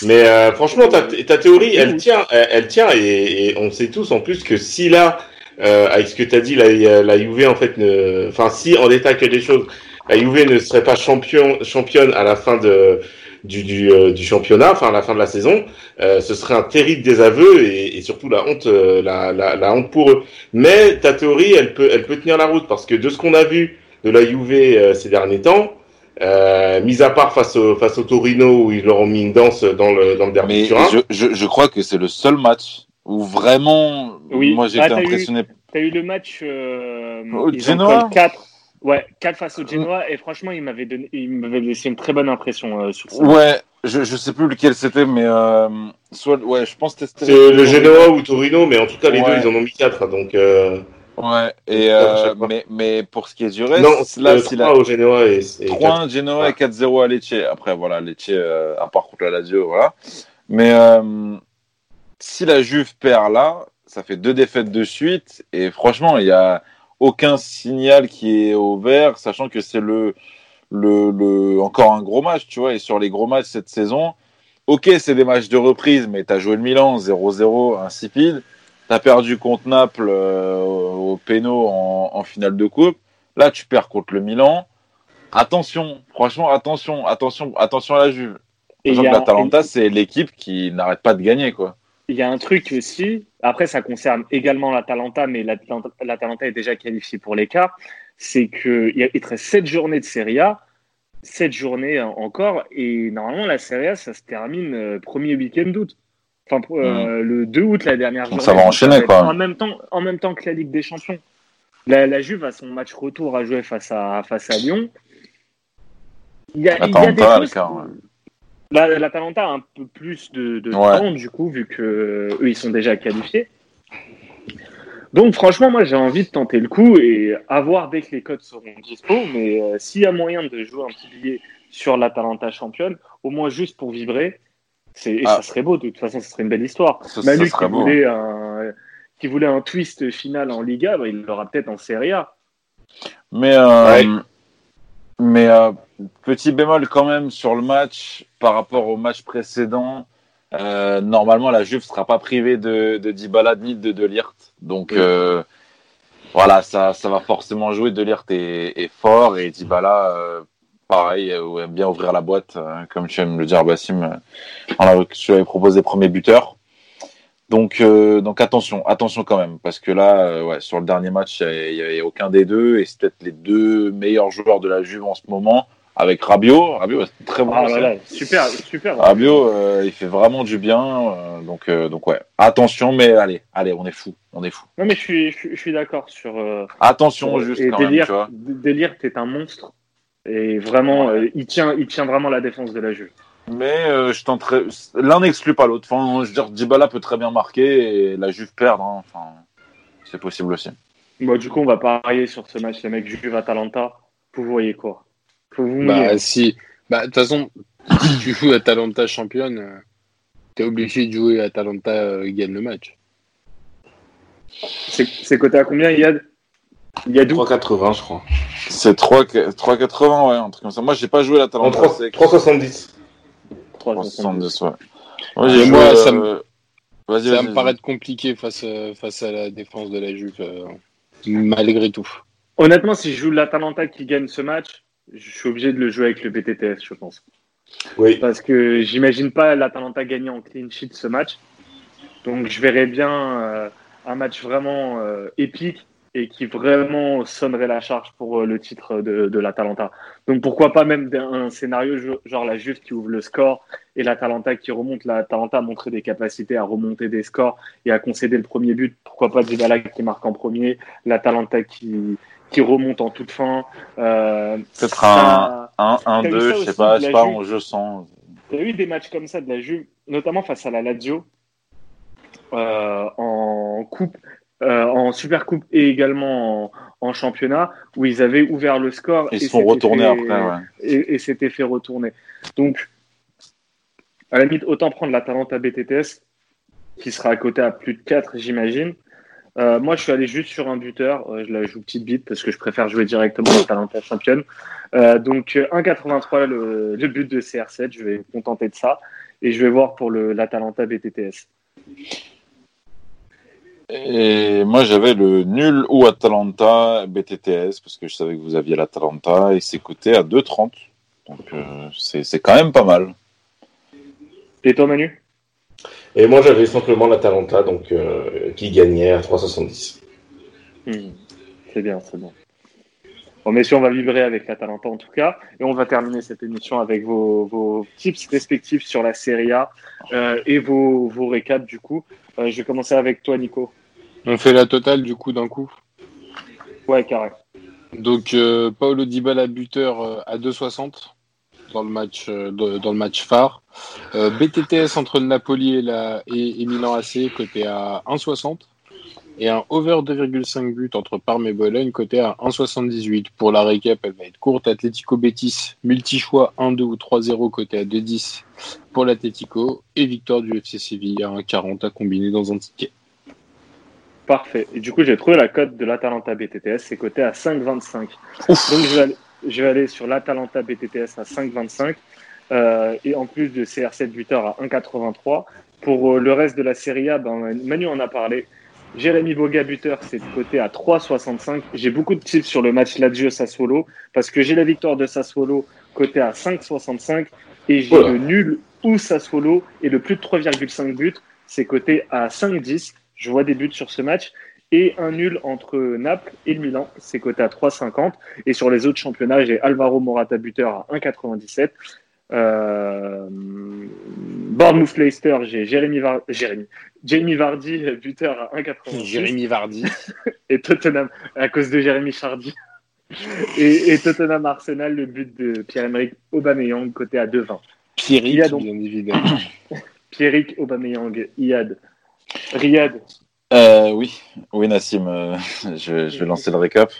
[0.04, 3.90] Mais euh, franchement, ta, ta, théorie, elle tient, elle, elle tient, et, et, on sait
[3.90, 5.20] tous en plus que si là,
[5.60, 8.28] euh, avec ce que tu as dit, la, la Juve en fait, ne...
[8.30, 9.68] enfin si en l'état que des choses,
[10.10, 13.02] la Juve ne serait pas champion, championne à la fin de,
[13.44, 15.66] du, du, euh, du championnat, enfin à la fin de la saison,
[16.00, 19.74] euh, ce serait un terrible désaveu et, et surtout la honte, euh, la, la, la,
[19.74, 20.24] honte pour eux.
[20.54, 23.34] Mais ta théorie, elle peut, elle peut tenir la route parce que de ce qu'on
[23.34, 25.74] a vu de la Juve euh, ces derniers temps,
[26.22, 29.34] euh, mis à part face au, face au Torino où ils leur ont mis une
[29.34, 32.38] danse dans le, dans le derby Mais je, je, je crois que c'est le seul
[32.38, 34.54] match où vraiment, oui.
[34.54, 35.44] moi j'ai été impressionné.
[35.72, 38.48] Tu as eu le match euh, au Genoa 4.
[38.82, 42.14] Ouais, 4 face au Genoa et franchement, il m'avait donné, il m'avait laissé une très
[42.14, 43.24] bonne impression euh, sur ça.
[43.24, 45.70] Ouais, je, je sais plus lequel c'était, mais euh,
[46.12, 47.26] soit, ouais, je pense que c'était.
[47.26, 49.72] C'est le Genoa ou Torino, mais en tout cas, les deux, ils en ont mis
[49.72, 50.36] 4, donc.
[51.18, 51.22] Euh...
[51.22, 54.74] Ouais, et euh, mais, mais pour ce qui est du reste, non, là, 3 la...
[54.74, 57.34] au Genoa et, et 3 Genoa et 4-0 à Lecce.
[57.52, 59.94] Après, voilà, Lecce, euh, à part contre la Lazio, voilà.
[60.50, 61.36] Mais euh,
[62.20, 65.46] si la Juve perd là, ça fait deux défaites de suite.
[65.54, 66.64] Et franchement, il n'y a
[67.00, 70.16] aucun signal qui est au vert, sachant que c'est le,
[70.70, 72.74] le, le, encore un gros match, tu vois.
[72.74, 74.14] Et sur les gros matchs cette saison,
[74.68, 78.44] ok, c'est des matchs de reprise, mais tu as joué le Milan 0-0, insipide.
[78.92, 82.98] Tu as perdu contre Naples euh, au péno en, en, finale de coupe.
[83.38, 84.68] Là, tu perds contre le Milan.
[85.32, 88.38] Attention, franchement, attention, attention, attention à la Juve.
[88.84, 91.78] Et l'Atalanta, c'est l'équipe qui n'arrête pas de gagner, quoi
[92.10, 96.76] il y a un truc aussi, après ça concerne également l'Atalanta, mais l'Atalanta est déjà
[96.76, 97.78] qualifié pour l'écart,
[98.18, 100.60] c'est qu'il y a 7 journées de Serie A,
[101.24, 105.96] 7 journées encore, et normalement la Serie A, ça se termine euh, premier week-end d'août.
[106.52, 107.22] Enfin, euh, hmm.
[107.22, 108.42] le 2 août, la dernière journée.
[108.42, 109.24] Ça va enchaîner, quoi.
[109.24, 111.18] En même, temps, en même temps que la Ligue des Champions.
[111.88, 114.90] La, la Juve a son match retour à jouer face à, face à Lyon.
[116.54, 117.56] Il y a, il y a des choses,
[118.72, 122.70] L'Atalanta a un peu plus de, de temps, du coup, vu que eux, ils sont
[122.70, 123.50] déjà qualifiés.
[125.14, 128.42] Donc, franchement, moi, j'ai envie de tenter le coup et avoir dès que les codes
[128.42, 129.14] seront dispo.
[129.34, 133.30] Mais euh, s'il y a moyen de jouer un petit billet sur l'Atalanta championne, au
[133.30, 134.40] moins juste pour vibrer,
[134.94, 135.38] c'est, ah.
[135.38, 135.78] ça serait beau.
[135.78, 137.00] De toute façon, ce serait une belle histoire.
[137.24, 138.72] Manu qui, voulait un,
[139.20, 142.36] qui voulait un twist final en Liga, bah, il l'aura peut-être en Serie A.
[143.32, 144.20] Mais, euh,
[145.20, 145.72] mais euh,
[146.24, 150.06] petit bémol quand même sur le match par rapport au match précédent.
[150.54, 154.54] Euh, normalement, la Juve sera pas privée de, de Dybala ni de Delirte.
[154.62, 155.44] Donc euh,
[156.34, 157.92] voilà, ça, ça va forcément jouer.
[157.92, 160.42] Delirte est, est fort et Dybala, euh,
[160.92, 164.20] pareil, euh, aime bien ouvrir la boîte, euh, comme tu aimes le dire, Bassim.
[164.82, 166.58] Euh, tu avais proposé premier buteur.
[167.48, 171.10] Donc, euh, donc attention, attention quand même, parce que là, euh, ouais, sur le dernier
[171.10, 174.68] match, il n'y avait aucun des deux, et c'est peut-être les deux meilleurs joueurs de
[174.68, 176.78] la Juve en ce moment avec Rabiot.
[176.80, 177.54] Rabiot, c'est très bon.
[177.56, 177.68] Ah,
[178.06, 178.98] super, super.
[178.98, 181.16] Rabiot, euh, il fait vraiment du bien.
[181.46, 184.66] Donc, donc ouais, attention, mais allez, allez, on est fou, on est fou.
[184.78, 186.34] Non, mais je suis, je, suis d'accord sur.
[186.82, 188.28] Attention, juste quand délire, même, tu vois.
[188.30, 189.74] Délire, t'es un monstre.
[190.26, 191.32] Et vraiment, ouais.
[191.36, 193.12] il tient, il tient vraiment la défense de la Juve.
[193.52, 194.66] Mais je tenterai.
[194.96, 195.88] L'un n'exclut pas l'autre.
[195.92, 198.84] Enfin, je veux dire, Dybala peut très bien marquer et la Juve perdre.
[198.84, 199.04] Hein.
[199.06, 199.26] Enfin,
[200.06, 200.70] c'est possible aussi.
[201.22, 203.94] Bon, du coup, on va parier sur ce match, les mecs Juve-Atalanta.
[204.36, 205.06] Vous voyez quoi?
[205.58, 206.58] Bah, si.
[206.90, 207.52] Bah, de toute façon,
[208.02, 209.78] si tu joues Atalanta championne, euh,
[210.56, 212.98] t'es obligé de jouer Atalanta euh, gagne le match.
[214.50, 216.24] C'est coté à combien, Yad?
[217.08, 218.22] Il y a 3,80, je crois.
[218.70, 220.82] C'est 3,80, ouais, un truc comme ça.
[220.82, 221.80] Moi, j'ai pas joué l'Atalanta.
[221.80, 222.90] 3,70.
[223.80, 224.72] 3,70, ouais.
[225.38, 226.44] ouais moi, ça me,
[227.08, 228.66] ça me paraît compliqué face,
[228.96, 230.66] face à la défense de la Juve, euh,
[231.26, 232.08] malgré tout.
[232.58, 236.06] Honnêtement, si je joue l'Atalanta qui gagne ce match, je suis obligé de le jouer
[236.06, 237.24] avec le BTTS, je pense.
[237.98, 238.18] Oui.
[238.18, 241.38] Parce que j'imagine pas l'Atalanta gagner en clean sheet ce match.
[242.24, 243.70] Donc je verrais bien euh,
[244.06, 249.02] un match vraiment euh, épique et qui vraiment sonnerait la charge pour euh, le titre
[249.02, 249.92] de, de l'Atalanta.
[250.28, 254.56] Donc pourquoi pas même un scénario genre la Juve qui ouvre le score et l'Atalanta
[254.56, 255.06] qui remonte.
[255.06, 258.98] L'Atalanta a montré des capacités à remonter des scores et à concéder le premier but.
[259.04, 262.18] Pourquoi pas Dybala qui marque en premier, l'Atalanta qui
[262.50, 263.66] qui remonte en toute fin.
[263.98, 268.08] Euh, Peut-être un 1-2, je sais pas, je sais pas, jeu sans.
[268.52, 270.82] Il y a eu des matchs comme ça de la Juve, notamment face à la
[270.82, 271.26] Lazio
[272.54, 274.18] euh, en coupe
[274.62, 279.28] euh, en Super Coupe et également en, championnat, où ils avaient ouvert le score.
[279.32, 280.60] Ils et se sont retournés après, ouais.
[280.82, 282.14] Et, et s'étaient fait retourner.
[282.56, 282.90] Donc,
[284.32, 286.22] à la limite, autant prendre la à BTTS,
[286.98, 288.94] qui sera à côté à plus de 4, j'imagine.
[289.58, 291.30] Euh, moi, je suis allé juste sur un buteur.
[291.30, 294.44] Euh, je la joue petite bite parce que je préfère jouer directement la Talenta championne.
[294.96, 297.92] Euh, donc, 1,83 le, le but de CR7.
[297.92, 299.00] Je vais me contenter de ça.
[299.42, 301.48] Et je vais voir pour le, l'Atalanta BTTS.
[303.94, 308.78] Et moi, j'avais le nul ou Atalanta BTTS parce que je savais que vous aviez
[308.78, 310.72] l'Atalanta et c'est coté à 2,30.
[311.28, 313.14] Donc, euh, c'est quand même pas mal.
[314.64, 315.22] Et toi, Manu?
[316.16, 320.02] Et moi, j'avais simplement l'Atalanta donc, euh, qui gagnait à 3,70.
[320.86, 321.12] Hmm.
[321.74, 322.32] C'est bien, c'est bon.
[323.44, 325.38] Bon, messieurs, on va vibrer avec l'Atalanta en tout cas.
[325.60, 329.72] Et on va terminer cette émission avec vos, vos tips respectifs sur la Serie A
[330.14, 332.06] euh, et vos, vos récaps du coup.
[332.38, 333.72] je vais commencer avec toi, Nico.
[334.26, 335.72] On fait la totale du coup d'un coup
[336.88, 337.32] Ouais, carré.
[337.98, 341.14] Donc euh, Paolo Dybala buteur euh, à 2,60
[341.74, 343.62] dans le match euh, dans le match phare.
[344.14, 348.60] BTTS entre le Napoli et, la, et, Milan AC côté à 1,60
[349.40, 353.28] et un over 2,5 buts entre Parme et Bologne côté à 1,78.
[353.38, 354.68] Pour la récap, elle va être courte.
[354.68, 358.44] Atlético Betis, multi-choix 1-2 ou 3-0 côté à 2,10
[358.92, 362.92] pour l'Atlético et victoire du FC Séville à 1,40 à combiner dans un ticket.
[364.32, 364.66] Parfait.
[364.74, 367.98] Et du coup, j'ai trouvé la cote de l'Atalanta BTTS, c'est coté à 5,25.
[368.00, 368.08] Donc,
[368.48, 369.16] je vais, aller,
[369.46, 371.96] je vais aller sur l'Atalanta BTTS à 5,25
[372.54, 375.44] euh, et en plus de CR7 buteur à 1,83.
[375.82, 378.48] Pour euh, le reste de la Serie A, ben, Manu en a parlé.
[378.96, 381.62] Jérémy Boga buteur, c'est coté à 3,65.
[381.74, 385.66] J'ai beaucoup de tips sur le match Lazio-Sassuolo parce que j'ai la victoire de Sassuolo
[385.94, 387.26] coté à 5,65
[387.68, 391.16] et j'ai le nul ou Sassuolo et le plus de 3,5 buts,
[391.48, 392.94] c'est coté à 5,10.
[393.22, 394.34] Je vois des buts sur ce match.
[394.72, 398.14] Et un nul entre Naples et le Milan, c'est coté à 3,50.
[398.46, 401.70] Et sur les autres championnats, j'ai Alvaro Morata buteur à 1,97.
[402.32, 406.66] Euh, Bournemouth Leicester, j'ai Jérémy, Jérémy.
[407.04, 409.06] Jamie Vardy, buteur à 1,86.
[409.06, 409.84] Jérémy Vardy.
[410.50, 412.56] et Tottenham, à cause de Jérémy Chardy.
[413.58, 417.60] et, Tottenham Arsenal, le but de Pierre-Emerick Aubameyang, côté à 2,20.
[417.98, 419.38] Pierrick, bien évidemment.
[420.10, 421.78] Pierrick Aubameyang, Iad.
[422.54, 423.02] Riyad.
[423.54, 424.22] Euh, oui,
[424.54, 425.38] oui Nassim, euh,
[425.76, 426.92] je, je, vais lancer le récap.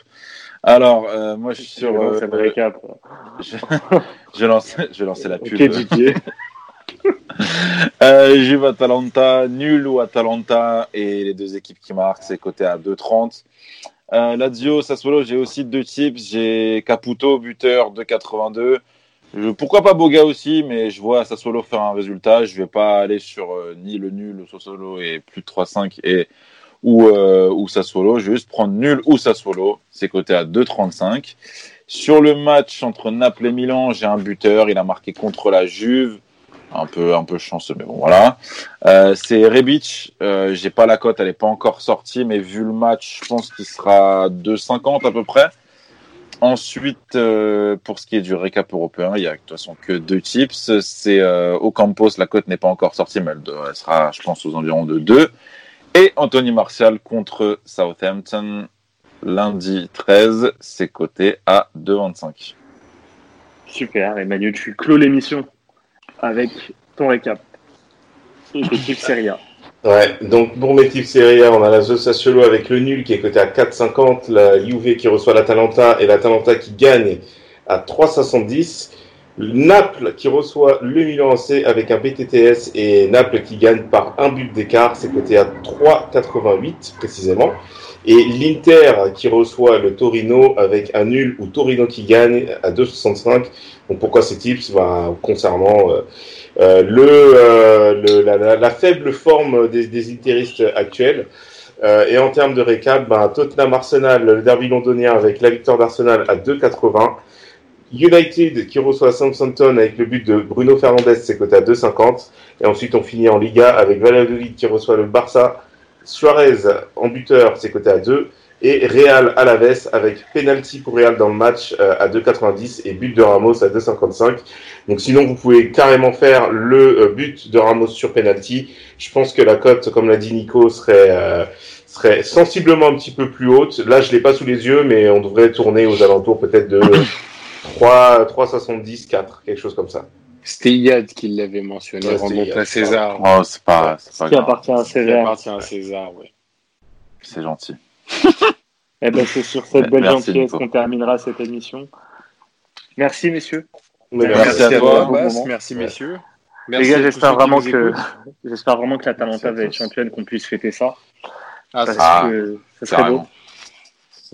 [0.64, 1.94] Alors, euh, moi je suis sur.
[1.94, 2.76] Le récap.
[3.40, 3.58] je,
[4.38, 5.54] je, lance, je vais lancer la pub.
[5.54, 6.14] Okay, Didier.
[8.04, 12.78] euh, Juve Atalanta, nul ou Atalanta et les deux équipes qui marquent, c'est coté à
[12.78, 13.44] 2,30.
[14.14, 16.22] Euh, Lazio, Sassuolo, j'ai aussi deux tips.
[16.32, 18.80] J'ai Caputo, buteur 2,82
[19.58, 22.46] pourquoi pas Boga aussi, mais je vois Sassuolo faire un résultat.
[22.46, 26.00] Je vais pas aller sur euh, ni le nul ou Sassuolo et plus de 3-5
[26.04, 26.28] et
[26.84, 27.68] ou, euh, ou.
[27.68, 29.80] Je vais juste prendre nul ou Sassuolo.
[29.90, 31.36] C'est coté à 2,35.
[31.88, 34.70] Sur le match entre Naples et Milan, j'ai un buteur.
[34.70, 36.20] Il a marqué contre la Juve.
[36.74, 38.38] Un peu, un peu chanceux, mais bon, voilà.
[38.86, 40.14] Euh, c'est Rebic.
[40.22, 43.28] Euh, j'ai pas la cote, elle est pas encore sortie, mais vu le match, je
[43.28, 45.50] pense qu'il sera 2,50 à peu près.
[46.42, 49.78] Ensuite, euh, pour ce qui est du récap européen, il y a de toute façon
[49.80, 50.80] que deux tips.
[50.82, 54.56] C'est euh, Ocampos, la cote n'est pas encore sortie, mais elle, sera, je pense, aux
[54.56, 55.32] environs de 2.
[55.94, 58.68] Et Anthony Martial contre Southampton,
[59.22, 62.56] lundi 13, c'est coté à 2,25.
[63.68, 65.48] Super, Emmanuel, tu clôt l'émission
[66.20, 66.50] avec
[66.96, 67.40] ton récap.
[68.98, 69.40] Serie A.
[69.84, 73.20] Ouais, donc pour mes tips Serie on a la Sassuolo avec le nul qui est
[73.20, 77.18] coté à 4,50, la Juve qui reçoit l'Atalanta et l'Atalanta qui gagne
[77.66, 78.92] à 3,70.
[79.38, 84.30] Naples qui reçoit le Milan AC avec un BTTS et Naples qui gagne par un
[84.30, 87.52] but d'écart, c'est coté à 3,88 précisément.
[88.06, 93.46] Et l'Inter qui reçoit le Torino avec un nul ou Torino qui gagne à 2,65.
[93.90, 94.72] Donc pourquoi ces tips?
[94.72, 96.02] Bah, Concernant euh,
[96.60, 101.28] euh, le, euh, la, faible forme des, des interistes actuels.
[102.10, 106.26] Et en termes de récap, ben, Tottenham Arsenal, le derby londonien avec la victoire d'Arsenal
[106.28, 107.16] à 2,80.
[107.94, 112.30] United qui reçoit Southampton avec le but de Bruno Fernandes, c'est coté à 2,50.
[112.62, 115.64] Et ensuite, on finit en Liga avec Valladolid qui reçoit le Barça.
[116.04, 116.58] Suarez
[116.96, 118.30] en buteur, c'est coté à 2.
[118.64, 123.16] et Real Alaves avec penalty pour Real dans le match euh, à 2,90 et but
[123.16, 124.38] de Ramos à 2,55.
[124.88, 128.74] Donc sinon vous pouvez carrément faire le euh, but de Ramos sur penalty.
[128.98, 131.46] Je pense que la cote, comme l'a dit Nico, serait euh,
[131.88, 133.80] serait sensiblement un petit peu plus haute.
[133.80, 136.82] Là je l'ai pas sous les yeux, mais on devrait tourner aux alentours peut-être de
[137.64, 140.06] 3 3,70 4 quelque chose comme ça.
[140.44, 143.20] C'était Yad qui l'avait mentionné, Ouais, à César.
[143.24, 144.44] Oh, c'est pas, c'est pas Qui grave.
[144.46, 145.20] appartient à Ça César.
[145.22, 146.34] appartient à César, ouais.
[147.22, 147.76] C'est gentil.
[149.04, 151.88] Eh ben, c'est sur cette belle Merci, gentillesse qu'on terminera cette émission.
[152.98, 153.68] Merci, messieurs.
[154.12, 155.14] Merci, à Merci à toi, vous.
[155.14, 155.24] Bas.
[155.24, 155.46] Bon moment.
[155.48, 155.84] Merci, Ouais.
[155.86, 156.20] messieurs.
[156.68, 157.94] Les gars, j'espère qui vraiment que,
[158.44, 160.94] j'espère vraiment que la Talenta va être championne, qu'on puisse fêter ça.
[161.74, 163.24] Ah, Parce ça, Ah, que ce serait beau.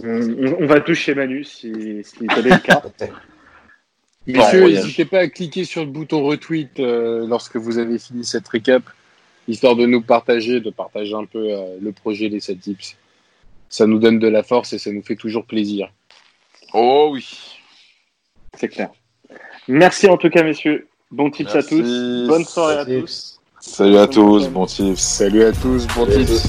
[0.03, 2.83] On, va tous chez Manu si, si est le cas.
[4.27, 8.47] Messieurs, n'hésitez pas à cliquer sur le bouton retweet euh, lorsque vous avez fini cette
[8.47, 8.83] récap,
[9.47, 12.97] histoire de nous partager, de partager un peu euh, le projet des 7 tips.
[13.69, 15.91] Ça nous donne de la force et ça nous fait toujours plaisir.
[16.73, 17.57] Oh oui.
[18.57, 18.89] C'est clair.
[19.67, 20.87] Merci en tout cas, messieurs.
[21.09, 22.27] Bon tips à tous.
[22.27, 23.39] Bonne soirée à tous.
[23.59, 24.99] Salut à tous, bon tips.
[24.99, 26.47] Salut à tous, bon tips.